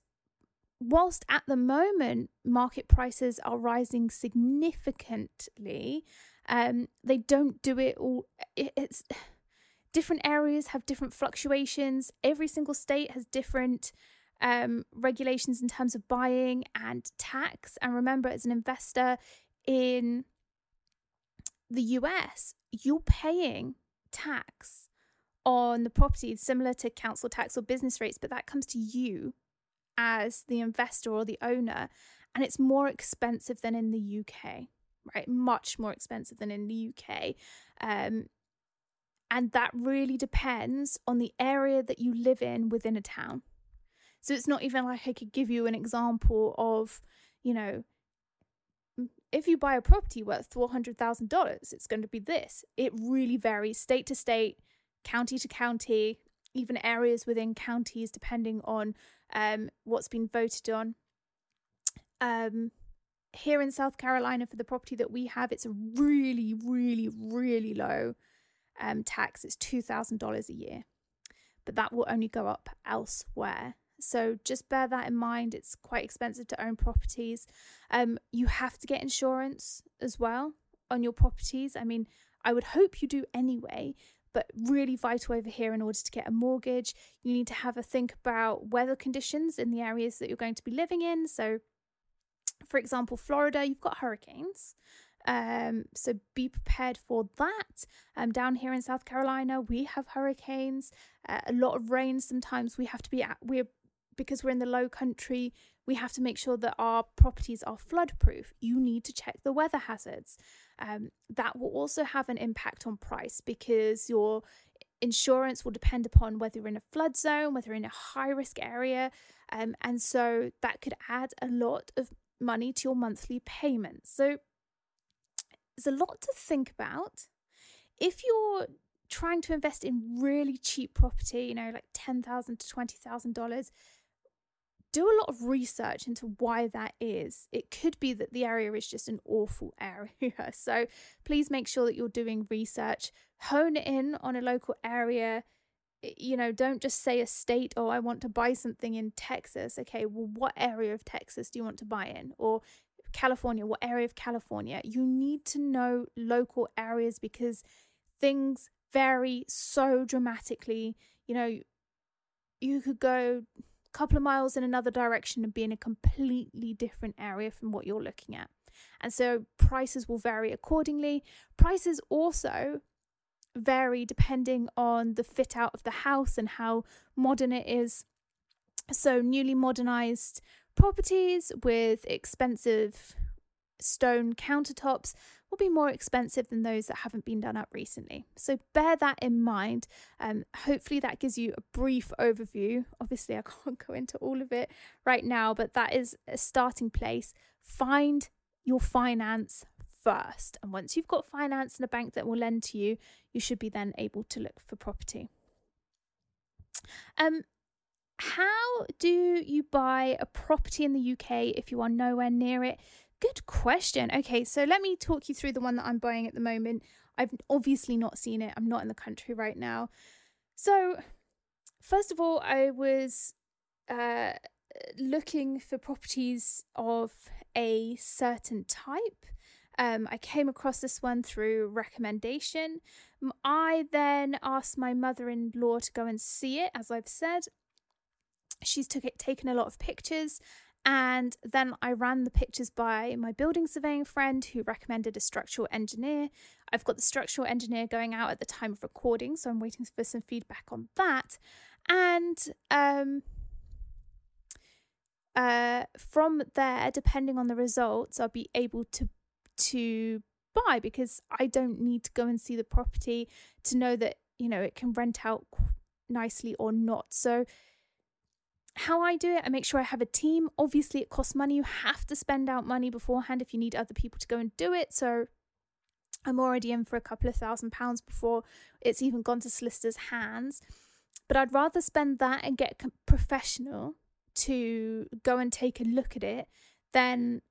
whilst 0.79 1.25
at 1.29 1.43
the 1.47 1.55
moment 1.55 2.29
market 2.43 2.87
prices 2.87 3.39
are 3.45 3.57
rising 3.57 4.09
significantly, 4.09 6.03
um, 6.49 6.87
they 7.03 7.17
don't 7.17 7.61
do 7.61 7.79
it 7.79 7.97
all. 7.97 8.25
It's 8.55 9.03
different 9.93 10.21
areas 10.25 10.67
have 10.67 10.85
different 10.85 11.13
fluctuations. 11.13 12.11
Every 12.23 12.47
single 12.47 12.73
state 12.73 13.11
has 13.11 13.25
different 13.25 13.91
um, 14.41 14.83
regulations 14.93 15.61
in 15.61 15.67
terms 15.67 15.95
of 15.95 16.07
buying 16.07 16.63
and 16.75 17.11
tax. 17.17 17.77
And 17.81 17.93
remember, 17.93 18.29
as 18.29 18.45
an 18.45 18.51
investor 18.51 19.17
in 19.65 20.25
the 21.69 21.81
US, 21.81 22.53
you're 22.71 23.01
paying 23.01 23.75
tax 24.11 24.87
on 25.45 25.83
the 25.83 25.89
property 25.89 26.35
similar 26.35 26.73
to 26.73 26.89
council 26.89 27.29
tax 27.29 27.57
or 27.57 27.61
business 27.61 28.01
rates, 28.01 28.17
but 28.17 28.29
that 28.29 28.45
comes 28.45 28.65
to 28.67 28.77
you 28.77 29.33
as 29.97 30.43
the 30.47 30.59
investor 30.59 31.11
or 31.11 31.25
the 31.25 31.39
owner, 31.41 31.89
and 32.35 32.43
it's 32.43 32.59
more 32.59 32.87
expensive 32.87 33.61
than 33.61 33.75
in 33.75 33.91
the 33.91 34.19
UK. 34.19 34.67
right? 35.15 35.27
Much 35.27 35.79
more 35.79 35.93
expensive 35.93 36.37
than 36.37 36.51
in 36.51 36.67
the 36.67 36.91
UK. 36.93 37.35
Um, 37.79 38.25
and 39.31 39.51
that 39.51 39.71
really 39.73 40.17
depends 40.17 40.97
on 41.07 41.17
the 41.17 41.33
area 41.39 41.81
that 41.81 41.99
you 41.99 42.13
live 42.13 42.41
in 42.41 42.69
within 42.69 42.95
a 42.95 43.01
town. 43.01 43.41
So 44.21 44.33
it's 44.33 44.47
not 44.47 44.63
even 44.63 44.85
like 44.85 45.07
I 45.07 45.13
could 45.13 45.31
give 45.31 45.49
you 45.49 45.67
an 45.67 45.75
example 45.75 46.55
of, 46.57 47.01
you 47.43 47.53
know, 47.53 47.83
if 49.31 49.47
you 49.47 49.57
buy 49.57 49.75
a 49.75 49.81
property 49.81 50.23
worth 50.23 50.49
$400,000, 50.49 51.73
it's 51.73 51.87
going 51.87 52.01
to 52.01 52.07
be 52.07 52.19
this. 52.19 52.63
It 52.77 52.93
really 52.93 53.37
varies 53.37 53.79
state 53.79 54.05
to 54.07 54.15
state, 54.15 54.57
county 55.03 55.37
to 55.37 55.47
county, 55.47 56.19
even 56.53 56.77
areas 56.85 57.25
within 57.25 57.53
counties, 57.53 58.11
depending 58.11 58.61
on 58.63 58.95
um, 59.33 59.69
what's 59.83 60.07
been 60.07 60.27
voted 60.27 60.69
on. 60.69 60.95
Um, 62.19 62.71
here 63.33 63.61
in 63.61 63.71
South 63.71 63.97
Carolina, 63.97 64.47
for 64.47 64.55
the 64.55 64.63
property 64.63 64.95
that 64.95 65.11
we 65.11 65.27
have, 65.27 65.51
it's 65.51 65.65
a 65.65 65.71
really, 65.71 66.55
really, 66.65 67.09
really 67.15 67.73
low 67.73 68.15
um, 68.79 69.03
tax. 69.03 69.43
It's 69.43 69.57
$2,000 69.57 70.49
a 70.49 70.53
year, 70.53 70.85
but 71.65 71.75
that 71.75 71.93
will 71.93 72.07
only 72.09 72.27
go 72.27 72.47
up 72.47 72.69
elsewhere. 72.85 73.75
So 73.99 74.37
just 74.43 74.69
bear 74.69 74.87
that 74.87 75.07
in 75.07 75.15
mind. 75.15 75.53
It's 75.53 75.75
quite 75.75 76.03
expensive 76.03 76.47
to 76.47 76.63
own 76.63 76.75
properties. 76.75 77.47
Um, 77.89 78.17
you 78.31 78.47
have 78.47 78.77
to 78.79 78.87
get 78.87 79.01
insurance 79.01 79.81
as 80.01 80.19
well 80.19 80.53
on 80.89 81.03
your 81.03 81.13
properties. 81.13 81.75
I 81.75 81.83
mean, 81.83 82.07
I 82.43 82.53
would 82.53 82.63
hope 82.63 83.01
you 83.01 83.07
do 83.07 83.25
anyway, 83.33 83.95
but 84.33 84.51
really 84.55 84.95
vital 84.95 85.35
over 85.35 85.49
here 85.49 85.73
in 85.73 85.81
order 85.81 85.97
to 85.97 86.11
get 86.11 86.27
a 86.27 86.31
mortgage. 86.31 86.93
You 87.23 87.33
need 87.33 87.47
to 87.47 87.53
have 87.53 87.77
a 87.77 87.83
think 87.83 88.13
about 88.13 88.67
weather 88.67 88.95
conditions 88.95 89.57
in 89.57 89.71
the 89.71 89.81
areas 89.81 90.19
that 90.19 90.27
you're 90.27 90.37
going 90.37 90.55
to 90.55 90.63
be 90.63 90.71
living 90.71 91.01
in. 91.01 91.27
So, 91.27 91.59
for 92.65 92.77
example, 92.77 93.17
Florida, 93.17 93.65
you've 93.65 93.81
got 93.81 93.97
hurricanes. 93.99 94.75
Um, 95.25 95.85
so 95.93 96.13
be 96.35 96.47
prepared 96.47 96.97
for 96.97 97.27
that. 97.35 97.85
Um, 98.15 98.31
down 98.31 98.55
here 98.55 98.73
in 98.73 98.81
South 98.81 99.03
Carolina, 99.03 99.59
we 99.59 99.83
have 99.83 100.09
hurricanes, 100.09 100.91
uh, 101.27 101.41
a 101.45 101.53
lot 101.53 101.75
of 101.75 101.91
rain. 101.91 102.21
Sometimes 102.21 102.77
we 102.77 102.85
have 102.85 103.01
to 103.01 103.09
be 103.09 103.21
at, 103.21 103.37
we're 103.41 103.67
because 104.17 104.43
we're 104.43 104.49
in 104.49 104.59
the 104.59 104.65
low 104.65 104.89
country, 104.89 105.53
we 105.85 105.95
have 105.95 106.11
to 106.13 106.21
make 106.21 106.37
sure 106.37 106.57
that 106.57 106.75
our 106.77 107.05
properties 107.15 107.63
are 107.63 107.77
flood 107.77 108.13
proof. 108.19 108.53
You 108.59 108.79
need 108.79 109.03
to 109.05 109.13
check 109.13 109.37
the 109.43 109.53
weather 109.53 109.77
hazards. 109.77 110.37
Um, 110.79 111.09
that 111.29 111.57
will 111.57 111.69
also 111.69 112.03
have 112.03 112.29
an 112.29 112.37
impact 112.37 112.85
on 112.85 112.97
price 112.97 113.41
because 113.41 114.09
your 114.09 114.43
insurance 115.01 115.63
will 115.63 115.71
depend 115.71 116.05
upon 116.05 116.39
whether 116.39 116.59
you're 116.59 116.67
in 116.67 116.77
a 116.77 116.81
flood 116.91 117.15
zone, 117.15 117.53
whether 117.53 117.67
you're 117.67 117.75
in 117.75 117.85
a 117.85 117.89
high 117.89 118.29
risk 118.29 118.57
area. 118.61 119.11
Um, 119.51 119.75
and 119.81 120.01
so 120.01 120.51
that 120.61 120.81
could 120.81 120.93
add 121.07 121.33
a 121.41 121.47
lot 121.47 121.91
of 121.95 122.09
money 122.39 122.73
to 122.73 122.81
your 122.83 122.95
monthly 122.95 123.41
payments. 123.45 124.11
So 124.11 124.37
there's 125.75 125.87
a 125.87 125.97
lot 125.97 126.21
to 126.21 126.33
think 126.35 126.71
about. 126.71 127.27
If 127.99 128.23
you're 128.25 128.67
trying 129.09 129.41
to 129.41 129.53
invest 129.53 129.83
in 129.83 130.19
really 130.19 130.57
cheap 130.57 130.93
property, 130.93 131.45
you 131.45 131.55
know, 131.55 131.71
like 131.73 131.85
10,000 131.93 132.59
to 132.59 132.75
$20,000, 132.75 133.71
do 134.97 135.05
a 135.05 135.19
lot 135.19 135.29
of 135.29 135.43
research 135.43 136.07
into 136.07 136.33
why 136.39 136.67
that 136.69 136.93
is. 136.99 137.47
It 137.51 137.69
could 137.69 137.99
be 137.99 138.13
that 138.13 138.33
the 138.33 138.45
area 138.45 138.73
is 138.73 138.87
just 138.87 139.07
an 139.07 139.19
awful 139.25 139.75
area. 139.79 140.51
So 140.53 140.87
please 141.23 141.51
make 141.51 141.67
sure 141.67 141.85
that 141.85 141.95
you're 141.95 142.09
doing 142.09 142.47
research, 142.49 143.11
hone 143.41 143.75
in 143.75 144.17
on 144.21 144.35
a 144.35 144.41
local 144.41 144.73
area. 144.83 145.43
You 146.01 146.35
know, 146.35 146.51
don't 146.51 146.81
just 146.81 147.03
say 147.03 147.21
a 147.21 147.27
state, 147.27 147.75
oh, 147.77 147.89
I 147.89 147.99
want 147.99 148.21
to 148.21 148.29
buy 148.29 148.53
something 148.53 148.95
in 148.95 149.11
Texas. 149.15 149.77
Okay, 149.77 150.07
well, 150.07 150.29
what 150.33 150.53
area 150.57 150.95
of 150.95 151.05
Texas 151.05 151.51
do 151.51 151.59
you 151.59 151.63
want 151.63 151.77
to 151.77 151.85
buy 151.85 152.07
in? 152.07 152.33
Or 152.39 152.61
California, 153.13 153.67
what 153.67 153.83
area 153.83 154.05
of 154.05 154.15
California? 154.15 154.81
You 154.83 155.05
need 155.05 155.45
to 155.45 155.59
know 155.59 156.05
local 156.15 156.69
areas 156.75 157.19
because 157.19 157.63
things 158.19 158.71
vary 158.91 159.45
so 159.47 160.05
dramatically. 160.05 160.95
You 161.27 161.35
know, 161.35 161.59
you 162.61 162.81
could 162.81 162.99
go 162.99 163.43
couple 163.91 164.17
of 164.17 164.23
miles 164.23 164.57
in 164.57 164.63
another 164.63 164.91
direction 164.91 165.43
and 165.43 165.53
be 165.53 165.63
in 165.63 165.71
a 165.71 165.77
completely 165.77 166.73
different 166.73 167.15
area 167.17 167.51
from 167.51 167.71
what 167.71 167.85
you're 167.85 168.03
looking 168.03 168.35
at. 168.35 168.49
And 169.01 169.11
so 169.11 169.45
prices 169.57 170.07
will 170.07 170.17
vary 170.17 170.51
accordingly. 170.51 171.23
Prices 171.57 171.99
also 172.09 172.81
vary 173.55 174.05
depending 174.05 174.69
on 174.77 175.15
the 175.15 175.23
fit 175.23 175.57
out 175.57 175.71
of 175.73 175.83
the 175.83 175.91
house 175.91 176.37
and 176.37 176.49
how 176.49 176.83
modern 177.15 177.51
it 177.51 177.67
is. 177.67 178.05
So, 178.91 179.21
newly 179.21 179.53
modernized 179.53 180.41
properties 180.75 181.51
with 181.63 182.05
expensive 182.05 183.15
stone 183.79 184.33
countertops 184.33 185.13
will 185.49 185.57
be 185.57 185.69
more 185.69 185.89
expensive 185.89 186.49
than 186.49 186.63
those 186.63 186.87
that 186.87 186.97
haven't 186.97 187.25
been 187.25 187.39
done 187.39 187.55
up 187.55 187.69
recently. 187.73 188.25
So 188.35 188.59
bear 188.73 188.95
that 188.97 189.19
in 189.21 189.41
mind. 189.41 189.87
Um, 190.19 190.43
hopefully, 190.65 190.99
that 190.99 191.19
gives 191.19 191.37
you 191.37 191.53
a 191.57 191.61
brief 191.73 192.11
overview. 192.19 192.85
Obviously, 192.99 193.37
I 193.37 193.43
can't 193.63 193.85
go 193.85 193.93
into 193.93 194.17
all 194.17 194.41
of 194.41 194.51
it 194.51 194.71
right 195.05 195.23
now, 195.23 195.53
but 195.53 195.73
that 195.73 195.93
is 195.93 196.17
a 196.27 196.37
starting 196.37 196.89
place. 196.89 197.33
Find 197.61 198.27
your 198.65 198.79
finance 198.79 199.63
first. 200.03 200.57
And 200.61 200.73
once 200.73 200.95
you've 200.95 201.07
got 201.07 201.29
finance 201.29 201.79
in 201.79 201.85
a 201.85 201.87
bank 201.87 202.13
that 202.13 202.27
will 202.27 202.37
lend 202.37 202.63
to 202.63 202.77
you, 202.77 202.97
you 203.33 203.39
should 203.39 203.59
be 203.59 203.69
then 203.69 203.93
able 203.97 204.23
to 204.25 204.39
look 204.39 204.59
for 204.59 204.75
property. 204.75 205.29
Um, 207.17 207.43
how 208.19 208.85
do 208.99 209.07
you 209.07 209.63
buy 209.63 210.17
a 210.19 210.25
property 210.25 210.83
in 210.83 210.93
the 210.93 211.11
UK 211.11 211.53
if 211.55 211.71
you 211.71 211.81
are 211.81 211.89
nowhere 211.89 212.29
near 212.29 212.63
it? 212.63 212.79
Good 213.19 213.45
question. 213.47 214.11
Okay, 214.13 214.43
so 214.43 214.63
let 214.63 214.81
me 214.81 214.95
talk 214.95 215.27
you 215.27 215.33
through 215.33 215.53
the 215.53 215.61
one 215.61 215.75
that 215.77 215.85
I'm 215.87 215.97
buying 215.97 216.27
at 216.27 216.35
the 216.35 216.39
moment. 216.39 216.83
I've 217.17 217.31
obviously 217.49 217.97
not 217.97 218.17
seen 218.17 218.43
it. 218.43 218.53
I'm 218.55 218.67
not 218.67 218.83
in 218.83 218.87
the 218.87 218.93
country 218.93 219.33
right 219.33 219.57
now. 219.57 219.89
So, 220.55 220.97
first 221.81 222.11
of 222.11 222.19
all, 222.19 222.39
I 222.45 222.69
was 222.69 223.33
uh, 223.89 224.33
looking 224.99 225.59
for 225.59 225.79
properties 225.79 226.63
of 226.75 227.11
a 227.55 227.95
certain 227.95 228.65
type. 228.65 229.25
Um, 229.79 230.07
I 230.11 230.17
came 230.17 230.47
across 230.47 230.79
this 230.79 231.01
one 231.01 231.23
through 231.23 231.69
recommendation. 231.69 232.81
I 233.43 233.85
then 233.91 234.37
asked 234.43 234.77
my 234.77 234.93
mother 234.93 235.27
in 235.27 235.51
law 235.55 235.79
to 235.79 235.91
go 235.91 236.05
and 236.05 236.21
see 236.21 236.59
it, 236.59 236.69
as 236.75 236.91
I've 236.91 237.07
said. 237.07 237.43
She's 238.63 238.87
took 238.87 239.05
it, 239.05 239.17
taken 239.17 239.49
a 239.49 239.53
lot 239.55 239.67
of 239.67 239.79
pictures 239.79 240.39
and 240.89 241.35
then 241.43 241.73
I 241.81 241.91
ran 241.91 242.23
the 242.23 242.31
pictures 242.31 242.69
by 242.69 243.13
my 243.19 243.33
building 243.33 243.67
surveying 243.67 244.05
friend 244.05 244.43
who 244.45 244.63
recommended 244.63 245.17
a 245.17 245.19
structural 245.19 245.67
engineer. 245.69 246.29
I've 246.71 246.85
got 246.85 246.95
the 246.95 247.01
structural 247.01 247.45
engineer 247.45 247.87
going 247.87 248.13
out 248.13 248.31
at 248.31 248.39
the 248.39 248.45
time 248.45 248.71
of 248.71 248.81
recording, 248.81 249.35
so 249.35 249.49
I'm 249.49 249.59
waiting 249.59 249.85
for 249.85 250.05
some 250.05 250.21
feedback 250.21 250.63
on 250.71 250.87
that. 250.95 251.39
And 251.89 252.37
um, 252.71 253.23
uh, 255.35 255.83
from 255.97 256.43
there, 256.55 256.89
depending 256.89 257.37
on 257.37 257.47
the 257.47 257.55
results, 257.55 258.17
I'll 258.17 258.29
be 258.29 258.49
able 258.55 258.85
to 258.85 259.09
to 259.57 260.21
buy 260.53 260.79
because 260.79 261.21
I 261.37 261.47
don't 261.47 261.81
need 261.81 262.05
to 262.05 262.11
go 262.13 262.27
and 262.27 262.39
see 262.39 262.55
the 262.55 262.63
property 262.63 263.27
to 263.63 263.75
know 263.75 263.97
that 263.97 264.19
you 264.39 264.47
know 264.47 264.61
it 264.61 264.75
can 264.75 264.93
rent 264.93 265.25
out 265.25 265.45
nicely 266.07 266.55
or 266.57 266.71
not. 266.71 267.07
So 267.09 267.43
how 268.77 269.01
I 269.01 269.15
do 269.15 269.35
it, 269.35 269.43
I 269.45 269.49
make 269.49 269.65
sure 269.65 269.79
I 269.79 269.83
have 269.83 270.01
a 270.01 270.05
team. 270.05 270.49
Obviously, 270.57 271.01
it 271.01 271.09
costs 271.09 271.35
money. 271.35 271.55
You 271.55 271.63
have 271.63 272.05
to 272.07 272.15
spend 272.15 272.49
out 272.49 272.65
money 272.65 272.89
beforehand 272.89 273.41
if 273.41 273.53
you 273.53 273.59
need 273.59 273.75
other 273.75 273.93
people 273.93 274.19
to 274.19 274.27
go 274.27 274.37
and 274.37 274.55
do 274.57 274.73
it. 274.73 274.93
So 274.93 275.27
I'm 276.25 276.39
already 276.39 276.71
in 276.71 276.85
for 276.85 276.95
a 276.95 277.01
couple 277.01 277.29
of 277.29 277.35
thousand 277.35 277.71
pounds 277.71 278.01
before 278.01 278.43
it's 278.81 279.01
even 279.01 279.21
gone 279.21 279.39
to 279.41 279.49
solicitors' 279.49 279.97
hands. 280.09 280.61
But 281.27 281.37
I'd 281.37 281.53
rather 281.53 281.81
spend 281.81 282.19
that 282.19 282.43
and 282.43 282.57
get 282.57 282.81
a 282.83 282.89
professional 283.05 283.95
to 284.35 285.07
go 285.23 285.37
and 285.37 285.51
take 285.51 285.81
a 285.81 285.83
look 285.83 286.15
at 286.15 286.23
it 286.23 286.47
than 286.93 287.41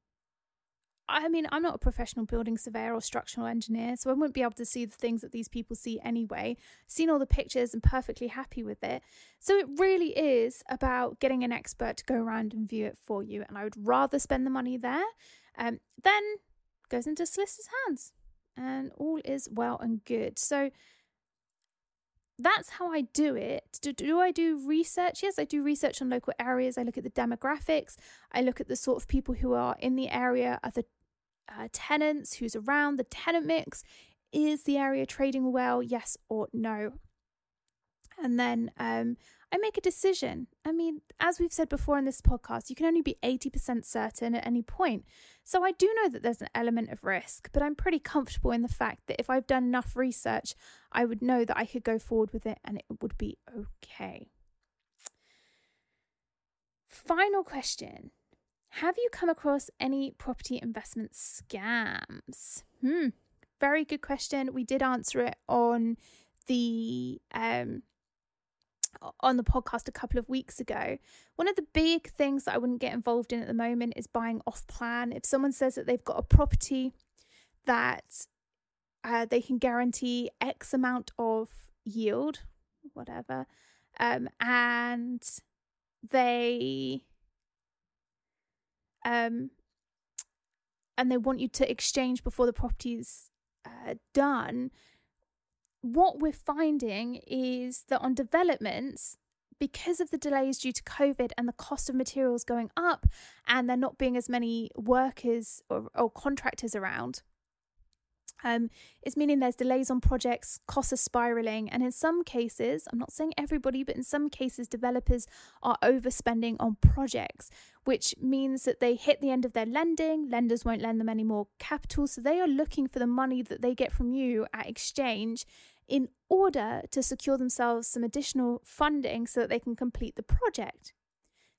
I 1.09 1.29
mean, 1.29 1.47
I'm 1.53 1.63
not 1.63 1.77
a 1.77 1.79
professional 1.79 2.27
building 2.27 2.59
surveyor 2.59 2.93
or 2.93 3.01
structural 3.01 3.47
engineer, 3.47 3.97
so 3.97 4.11
I 4.11 4.15
wouldn't 4.15 4.35
be 4.35 4.43
able 4.43 4.53
to 4.53 4.65
see 4.65 4.85
the 4.85 4.97
things 4.97 5.21
that 5.21 5.31
these 5.31 5.47
people 5.47 5.77
see 5.77 6.01
anyway. 6.03 6.57
Seen 6.89 7.09
all 7.11 7.21
the 7.21 7.27
pictures 7.27 7.73
and 7.73 7.83
perfectly 7.83 8.27
happy 8.27 8.65
with 8.65 8.83
it. 8.83 9.03
So 9.39 9.57
it 9.57 9.67
really 9.77 10.19
is 10.19 10.65
about 10.69 11.21
getting 11.21 11.45
an 11.45 11.53
expert 11.53 11.99
to 11.99 12.05
go 12.05 12.17
around 12.17 12.53
and 12.53 12.69
view 12.69 12.87
it 12.87 12.99
for 13.01 13.23
you. 13.23 13.45
And 13.49 13.57
I 13.57 13.65
would 13.65 13.87
rather 13.87 14.19
spend 14.19 14.45
the 14.45 14.51
money 14.51 14.77
there. 14.77 15.05
Um, 15.57 15.79
then 16.03 16.23
goes 16.89 17.07
into 17.07 17.25
solicitor's 17.25 17.69
hands, 17.87 18.13
and 18.57 18.91
all 18.97 19.21
is 19.25 19.49
well 19.51 19.79
and 19.79 20.05
good. 20.05 20.39
So 20.41 20.71
that's 22.39 22.71
how 22.71 22.93
I 22.93 23.03
do 23.03 23.35
it. 23.35 23.79
Do, 23.81 23.93
do 23.93 24.21
I 24.21 24.31
do 24.31 24.61
research? 24.67 25.23
Yes, 25.23 25.39
I 25.39 25.45
do 25.45 25.63
research 25.63 26.03
on 26.03 26.11
local 26.11 26.35
areas. 26.39 26.77
I 26.77 26.83
look 26.83 26.99
at 26.99 27.05
the 27.05 27.11
demographics. 27.11 27.97
I 28.33 28.43
look 28.43 28.61
at 28.61 28.69
the 28.69 28.77
sort 28.77 29.01
of 29.01 29.09
people 29.09 29.35
who 29.35 29.55
are 29.55 29.77
in 29.79 29.97
the 29.97 30.11
area, 30.11 30.61
are 30.63 30.71
the 30.71 30.85
uh, 31.49 31.69
tenants, 31.73 32.35
who's 32.35 32.57
around, 32.57 32.97
the 32.97 33.05
tenant 33.05 33.47
mix. 33.47 33.83
Is 34.33 34.65
the 34.65 34.77
area 34.77 35.07
trading 35.07 35.53
well? 35.53 35.83
Yes 35.83 36.17
or 36.29 36.49
no? 36.53 36.93
And 38.19 38.39
then 38.39 38.71
um, 38.79 39.17
I 39.53 39.59
make 39.59 39.77
a 39.77 39.83
decision. 39.83 40.49
I 40.65 40.73
mean, 40.73 41.03
as 41.21 41.39
we've 41.39 41.53
said 41.53 41.69
before 41.69 41.99
in 41.99 42.05
this 42.05 42.21
podcast, 42.21 42.69
you 42.71 42.77
can 42.77 42.87
only 42.87 43.03
be 43.03 43.17
80% 43.23 43.85
certain 43.85 44.35
at 44.35 44.47
any 44.47 44.63
point. 44.63 45.05
So 45.45 45.65
I 45.65 45.73
do 45.73 45.93
know 45.95 46.09
that 46.09 46.23
there's 46.23 46.41
an 46.41 46.49
element 46.55 46.91
of 46.91 47.05
risk, 47.05 47.51
but 47.53 47.63
I'm 47.63 47.75
pretty 47.75 47.99
comfortable 47.99 48.51
in 48.51 48.63
the 48.63 48.69
fact 48.69 49.07
that 49.07 49.21
if 49.21 49.31
I've 49.31 49.47
done 49.47 49.65
enough 49.65 49.97
research, 49.97 50.55
I 50.93 51.05
would 51.05 51.23
know 51.23 51.45
that 51.45 51.57
I 51.57 51.67
could 51.67 51.85
go 51.85 51.99
forward 51.99 52.33
with 52.33 52.47
it 52.47 52.59
and 52.65 52.79
it 52.79 52.85
would 53.01 53.17
be 53.19 53.39
okay. 53.57 54.29
Final 56.89 57.45
question 57.45 58.11
Have 58.81 58.97
you 58.99 59.09
come 59.11 59.31
across 59.31 59.71
any 59.81 60.11
property 60.11 60.61
investment 60.63 61.13
scams? 61.13 62.63
Hmm, 62.83 63.09
very 63.59 63.87
good 63.87 64.03
question. 64.03 64.53
We 64.53 64.65
did 64.65 64.83
answer 64.83 65.23
it 65.23 65.37
on 65.49 65.97
the 66.47 67.19
um 67.33 67.85
on 69.21 69.39
the 69.39 69.45
podcast 69.45 69.89
a 69.89 69.93
couple 69.93 70.19
of 70.19 70.29
weeks 70.29 70.61
ago. 70.61 70.99
One 71.37 71.49
of 71.49 71.57
the 71.57 71.65
big 71.73 72.11
things 72.11 72.45
that 72.45 72.55
I 72.55 72.59
wouldn't 72.59 72.83
get 72.83 72.93
involved 72.93 73.33
in 73.33 73.41
at 73.41 73.49
the 73.49 73.55
moment 73.55 73.95
is 73.97 74.07
buying 74.07 74.43
off 74.47 74.67
plan. 74.67 75.11
If 75.11 75.25
someone 75.25 75.53
says 75.53 75.77
that 75.77 75.87
they've 75.87 76.05
got 76.05 76.19
a 76.19 76.23
property 76.23 76.93
that 77.65 78.27
uh, 79.03 79.25
they 79.25 79.41
can 79.41 79.57
guarantee 79.57 80.31
X 80.39 80.75
amount 80.75 81.13
of 81.19 81.49
yield, 81.87 82.41
whatever, 82.93 83.47
um, 83.99 84.29
and 84.39 85.27
they 86.11 87.05
um, 89.07 89.51
and 90.99 91.11
they 91.11 91.17
want 91.17 91.39
you 91.39 91.49
to 91.49 91.71
exchange 91.71 92.25
before 92.25 92.45
the 92.45 92.53
property's 92.53 93.31
uh, 93.65 93.95
done, 94.13 94.73
what 95.81 96.19
we're 96.19 96.33
finding 96.33 97.21
is 97.27 97.85
that 97.89 98.01
on 98.01 98.15
developments, 98.15 99.17
because 99.61 100.01
of 100.01 100.11
the 100.11 100.19
delays 100.19 100.59
due 100.59 100.73
to 100.73 100.83
COVID 100.83 101.31
and 101.39 101.47
the 101.47 101.53
cost 101.53 101.89
of 101.89 101.95
materials 101.95 102.43
going 102.43 102.71
up, 102.77 103.07
and 103.47 103.71
there 103.71 103.77
not 103.77 103.97
being 103.97 104.17
as 104.17 104.29
many 104.29 104.71
workers 104.77 105.63
or, 105.71 105.87
or 105.95 106.11
contractors 106.11 106.75
around, 106.75 107.23
um, 108.45 108.71
it's 109.03 109.17
meaning 109.17 109.39
there's 109.39 109.57
delays 109.57 109.91
on 109.91 110.01
projects, 110.01 110.61
costs 110.67 110.93
are 110.93 110.97
spiraling, 110.97 111.69
and 111.71 111.83
in 111.83 111.93
some 111.93 112.23
cases, 112.23 112.87
I'm 112.93 112.99
not 112.99 113.13
saying 113.13 113.33
everybody, 113.39 113.83
but 113.83 113.97
in 113.97 114.03
some 114.03 114.29
cases, 114.29 114.69
developers 114.69 115.27
are 115.63 115.79
overspending 115.83 116.57
on 116.61 116.77
projects, 116.81 117.51
which 117.87 118.15
means 118.21 118.65
that 118.65 118.81
they 118.81 118.97
hit 118.97 119.21
the 119.21 119.31
end 119.31 119.45
of 119.45 119.53
their 119.53 119.65
lending, 119.65 120.29
lenders 120.29 120.65
won't 120.65 120.83
lend 120.83 121.01
them 121.01 121.09
any 121.09 121.23
more 121.23 121.47
capital, 121.61 122.09
so 122.09 122.21
they 122.21 122.41
are 122.41 122.49
looking 122.49 122.89
for 122.89 122.99
the 122.99 123.07
money 123.07 123.43
that 123.43 123.63
they 123.63 123.77
get 123.77 123.93
from 123.93 124.13
you 124.13 124.45
at 124.53 124.69
exchange 124.69 125.47
in 125.87 126.09
order 126.29 126.83
to 126.91 127.01
secure 127.01 127.39
themselves 127.39 127.87
some 127.87 128.03
additional 128.03 128.61
funding 128.65 129.25
so 129.25 129.39
that 129.39 129.49
they 129.49 129.61
can 129.61 129.77
complete 129.77 130.17
the 130.17 130.23
project. 130.23 130.93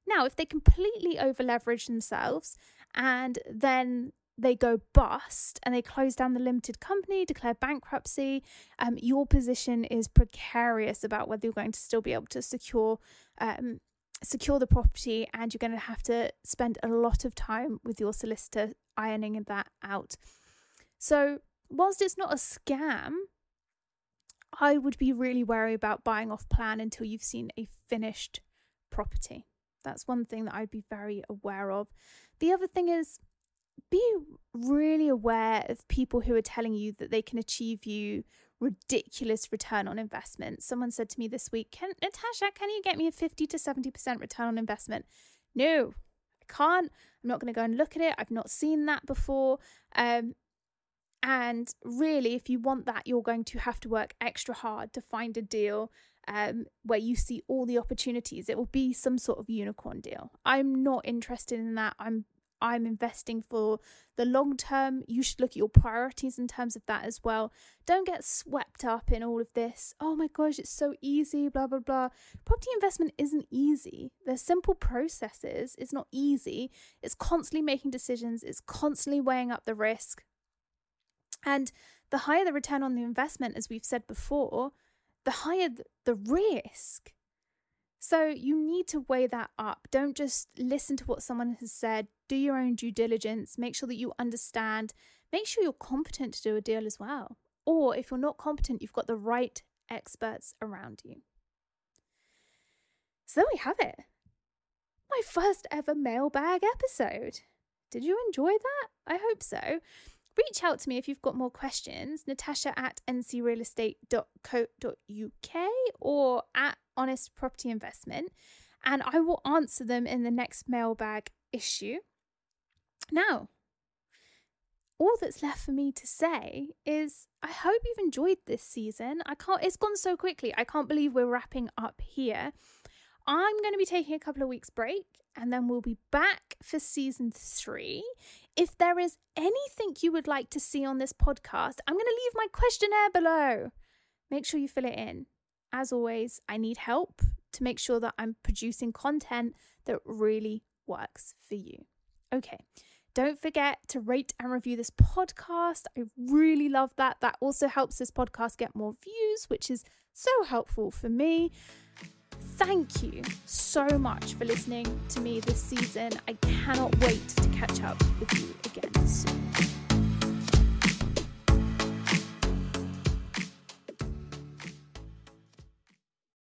Now, 0.06 0.26
if 0.26 0.36
they 0.36 0.46
completely 0.46 1.18
over 1.18 1.44
leverage 1.44 1.86
themselves 1.86 2.58
and 2.94 3.40
then 3.50 4.12
they 4.38 4.54
go 4.54 4.82
bust 4.94 5.62
and 5.64 5.74
they 5.74 5.82
close 5.82 6.14
down 6.14 6.34
the 6.34 6.42
limited 6.42 6.82
company, 6.82 7.24
declare 7.24 7.54
bankruptcy, 7.54 8.44
um, 8.80 8.98
your 9.02 9.26
position 9.26 9.86
is 9.86 10.10
precarious 10.10 11.06
about 11.06 11.30
whether 11.30 11.48
you're 11.48 11.54
going 11.54 11.72
to 11.72 11.80
still 11.80 12.02
be 12.02 12.14
able 12.14 12.28
to 12.28 12.42
secure 12.42 13.00
um, 13.40 13.80
secure 14.24 14.60
the 14.60 14.68
property, 14.68 15.28
and 15.34 15.54
you're 15.54 15.60
going 15.60 15.72
to 15.72 15.78
have 15.78 16.04
to 16.04 16.32
spend 16.44 16.78
a 16.84 16.88
lot 16.88 17.26
of 17.26 17.36
time 17.36 17.80
with 17.84 18.00
your 18.00 18.14
solicitor 18.14 18.74
ironing 18.96 19.44
that 19.48 19.68
out. 19.84 20.16
So, 20.98 21.40
whilst 21.70 22.02
it's 22.02 22.18
not 22.18 22.34
a 22.34 22.38
scam, 22.38 23.12
I 24.60 24.78
would 24.78 24.98
be 24.98 25.14
really 25.14 25.44
wary 25.44 25.74
about 25.74 26.04
buying 26.04 26.32
off 26.32 26.50
plan 26.50 26.80
until 26.80 27.06
you've 27.06 27.22
seen 27.24 27.52
a 27.58 27.68
finished 27.88 28.42
property. 28.90 29.48
That's 29.84 30.08
one 30.08 30.26
thing 30.26 30.46
that 30.46 30.56
I'd 30.56 30.72
be 30.72 30.84
very 30.90 31.24
aware 31.30 31.72
of. 31.72 31.88
The 32.40 32.52
other 32.52 32.68
thing 32.68 32.90
is 32.90 33.20
be 33.90 34.16
really 34.54 35.08
aware 35.08 35.66
of 35.70 35.88
people 35.88 36.22
who 36.22 36.36
are 36.36 36.42
telling 36.42 36.74
you 36.74 36.94
that 36.98 37.12
they 37.12 37.22
can 37.22 37.38
achieve 37.38 37.86
you 37.86 38.24
ridiculous 38.60 39.52
return 39.52 39.88
on 39.88 40.00
investment. 40.00 40.64
Someone 40.64 40.92
said 40.92 41.10
to 41.10 41.20
me 41.20 41.28
this 41.28 41.52
week, 41.52 41.72
can, 41.72 41.92
Natasha, 42.02 42.52
can 42.54 42.70
you 42.70 42.82
get 42.84 42.98
me 42.98 43.08
a 43.08 43.12
50 43.12 43.48
to 43.48 43.58
70% 43.58 44.20
return 44.20 44.48
on 44.48 44.58
investment? 44.58 45.06
No, 45.56 45.94
I 46.42 46.54
can't. 46.54 46.92
I'm 47.24 47.28
not 47.28 47.40
going 47.40 47.54
to 47.54 47.58
go 47.58 47.64
and 47.64 47.78
look 47.78 47.96
at 47.96 48.02
it. 48.02 48.16
I've 48.18 48.32
not 48.32 48.50
seen 48.50 48.86
that 48.86 49.06
before. 49.06 49.60
Um, 49.96 50.36
and 51.24 51.74
really, 51.84 52.36
if 52.36 52.50
you 52.50 52.60
want 52.60 52.86
that, 52.86 53.08
you're 53.08 53.22
going 53.22 53.44
to 53.46 53.60
have 53.60 53.80
to 53.82 53.90
work 53.90 54.14
extra 54.22 54.54
hard 54.54 54.94
to 54.94 55.02
find 55.02 55.36
a 55.36 55.42
deal 55.42 55.92
um, 56.28 56.66
where 56.84 57.00
you 57.00 57.16
see 57.16 57.42
all 57.48 57.66
the 57.66 57.78
opportunities. 57.78 58.50
It 58.50 58.58
will 58.58 58.66
be 58.66 58.94
some 58.94 59.18
sort 59.18 59.40
of 59.40 59.50
unicorn 59.50 60.02
deal. 60.02 60.32
I'm 60.46 60.84
not 60.84 61.06
interested 61.06 61.60
in 61.60 61.76
that. 61.76 61.96
I'm 62.00 62.26
I'm 62.62 62.86
investing 62.86 63.42
for 63.42 63.80
the 64.16 64.26
long 64.26 64.58
term. 64.58 65.04
You 65.08 65.24
should 65.24 65.40
look 65.40 65.52
at 65.52 65.58
your 65.58 65.70
priorities 65.70 66.40
in 66.40 66.48
terms 66.48 66.76
of 66.76 66.86
that 66.88 67.06
as 67.06 67.24
well. 67.24 67.52
Don't 67.86 68.08
get 68.08 68.24
swept 68.24 68.84
up 68.84 69.12
in 69.12 69.24
all 69.24 69.40
of 69.40 69.54
this. 69.54 69.94
Oh 70.00 70.16
my 70.16 70.28
gosh, 70.28 70.60
it's 70.60 70.70
so 70.70 70.94
easy, 71.02 71.50
blah, 71.50 71.68
blah, 71.68 71.80
blah. 71.80 72.10
Property 72.46 72.70
investment 72.76 73.14
isn't 73.18 73.48
easy. 73.50 74.12
There's 74.26 74.42
simple 74.42 74.76
processes. 74.76 75.76
It's 75.78 75.94
not 75.94 76.08
easy. 76.12 76.72
It's 77.02 77.16
constantly 77.16 77.62
making 77.62 77.92
decisions, 77.92 78.44
it's 78.44 78.62
constantly 78.62 79.22
weighing 79.22 79.52
up 79.52 79.66
the 79.66 79.76
risk. 79.76 80.24
And 81.46 81.72
the 82.10 82.20
higher 82.20 82.46
the 82.46 82.54
return 82.54 82.84
on 82.84 82.96
the 82.96 83.04
investment, 83.04 83.58
as 83.58 83.70
we've 83.70 83.86
said 83.86 84.08
before, 84.08 84.72
the 85.26 85.32
higher 85.32 85.70
the 86.06 86.16
risk. 86.16 87.12
So 88.00 88.28
you 88.28 88.56
need 88.56 88.88
to 88.90 89.06
weigh 89.08 89.28
that 89.28 89.50
up. 89.58 89.88
Don't 89.92 90.16
just 90.16 90.50
listen 90.58 90.98
to 90.98 91.06
what 91.06 91.24
someone 91.24 91.58
has 91.60 91.72
said. 91.72 92.08
Do 92.28 92.36
your 92.36 92.58
own 92.58 92.76
due 92.76 92.92
diligence. 92.92 93.58
Make 93.58 93.76
sure 93.76 93.88
that 93.88 93.98
you 93.98 94.14
understand. 94.20 94.94
Make 95.32 95.48
sure 95.48 95.64
you're 95.64 95.74
competent 95.74 96.34
to 96.36 96.44
do 96.44 96.56
a 96.56 96.62
deal 96.62 96.86
as 96.86 97.00
well. 97.00 97.38
Or 97.66 97.96
if 97.96 98.12
you're 98.12 98.20
not 98.20 98.38
competent, 98.38 98.82
you've 98.82 98.94
got 98.94 99.08
the 99.08 99.16
right 99.16 99.62
experts 99.90 100.54
around 100.62 101.02
you. 101.04 101.22
So 103.26 103.42
there 103.42 103.48
we 103.52 103.60
have 103.60 103.80
it. 103.80 103.96
My 105.10 105.22
first 105.26 105.68
ever 105.72 105.96
mailbag 105.96 106.62
episode. 106.64 107.42
Did 107.92 108.04
you 108.04 108.18
enjoy 108.28 108.52
that? 108.52 108.88
I 109.06 109.20
hope 109.22 109.42
so. 109.42 109.80
Reach 110.38 110.64
out 110.64 110.80
to 110.80 110.90
me 110.90 110.98
if 110.98 111.08
you've 111.08 111.22
got 111.22 111.36
more 111.36 111.50
questions, 111.50 112.26
natasha 112.28 112.78
at 112.78 113.02
ncrealestate.co.uk 113.08 115.70
or 116.00 116.44
at 116.54 116.78
Honest 116.96 117.34
Property 117.36 117.72
Investment, 117.72 118.32
and 118.86 119.02
I 119.04 119.20
will 119.20 119.42
answer 119.46 119.84
them 119.84 120.06
in 120.06 120.24
the 120.24 120.32
next 120.32 120.70
mailbag 120.70 121.32
issue. 121.52 121.98
Now, 123.12 123.50
all 125.00 125.16
that's 125.20 125.44
left 125.44 125.60
for 125.60 125.72
me 125.72 125.92
to 125.92 126.08
say 126.08 126.70
is 126.86 127.28
I 127.42 127.52
hope 127.52 127.82
you've 127.86 128.04
enjoyed 128.04 128.38
this 128.46 128.64
season. 128.64 129.22
I 129.26 129.36
can't 129.36 129.64
it's 129.64 129.78
gone 129.78 129.96
so 129.96 130.16
quickly. 130.16 130.54
I 130.58 130.64
can't 130.64 130.88
believe 130.88 131.14
we're 131.14 131.28
wrapping 131.28 131.70
up 131.78 132.02
here. 132.04 132.52
I'm 133.28 133.62
going 133.62 133.74
to 133.74 133.78
be 133.78 133.86
taking 133.86 134.16
a 134.16 134.20
couple 134.20 134.42
of 134.42 134.50
weeks 134.50 134.70
break 134.70 135.06
and 135.36 135.54
then 135.54 135.68
we'll 135.68 135.82
be 135.82 135.98
back 136.12 136.56
for 136.64 136.80
season 136.80 137.32
3. 137.32 138.04
If 138.58 138.76
there 138.80 138.98
is 138.98 139.18
anything 139.36 139.94
you 140.02 140.12
would 140.12 140.26
like 140.26 140.50
to 140.50 140.60
see 140.60 140.84
on 140.84 140.98
this 140.98 141.14
podcast, 141.14 141.76
I'm 141.86 141.94
going 141.94 142.06
to 142.06 142.22
leave 142.24 142.32
my 142.34 142.48
questionnaire 142.52 143.12
below. 143.14 143.70
Make 144.32 144.48
sure 144.48 144.60
you 144.60 144.68
fill 144.68 144.86
it 144.86 144.98
in. 144.98 145.28
As 145.72 145.92
always, 145.92 146.42
I 146.50 146.58
need 146.58 146.78
help 146.78 147.22
to 147.54 147.64
make 147.64 147.78
sure 147.78 148.00
that 148.00 148.16
I'm 148.18 148.36
producing 148.42 148.92
content 148.92 149.54
that 149.86 150.00
really 150.06 150.64
works 150.88 151.36
for 151.48 151.54
you. 151.54 151.86
Okay. 152.34 152.58
Don't 153.14 153.40
forget 153.40 153.78
to 153.90 154.00
rate 154.00 154.34
and 154.40 154.52
review 154.52 154.76
this 154.76 154.90
podcast. 154.90 155.84
I 155.96 156.06
really 156.18 156.68
love 156.68 156.94
that. 156.98 157.18
That 157.22 157.38
also 157.40 157.68
helps 157.68 158.00
this 158.00 158.10
podcast 158.10 158.58
get 158.58 158.76
more 158.76 158.96
views, 159.04 159.46
which 159.50 159.70
is 159.70 159.84
so 160.14 160.32
helpful 160.46 160.90
for 160.90 161.10
me. 161.10 161.52
Thank 162.40 163.04
you 163.04 163.22
so 163.46 163.88
much 163.98 164.34
for 164.34 164.46
listening 164.46 165.00
to 165.10 165.20
me 165.20 165.40
this 165.40 165.62
season. 165.62 166.12
I 166.28 166.34
cannot 166.34 166.98
wait 167.00 167.28
to 167.30 167.50
catch 167.50 167.82
up 167.84 168.02
with 168.20 168.34
you 168.40 168.56
again 168.66 169.08
soon. 169.08 169.77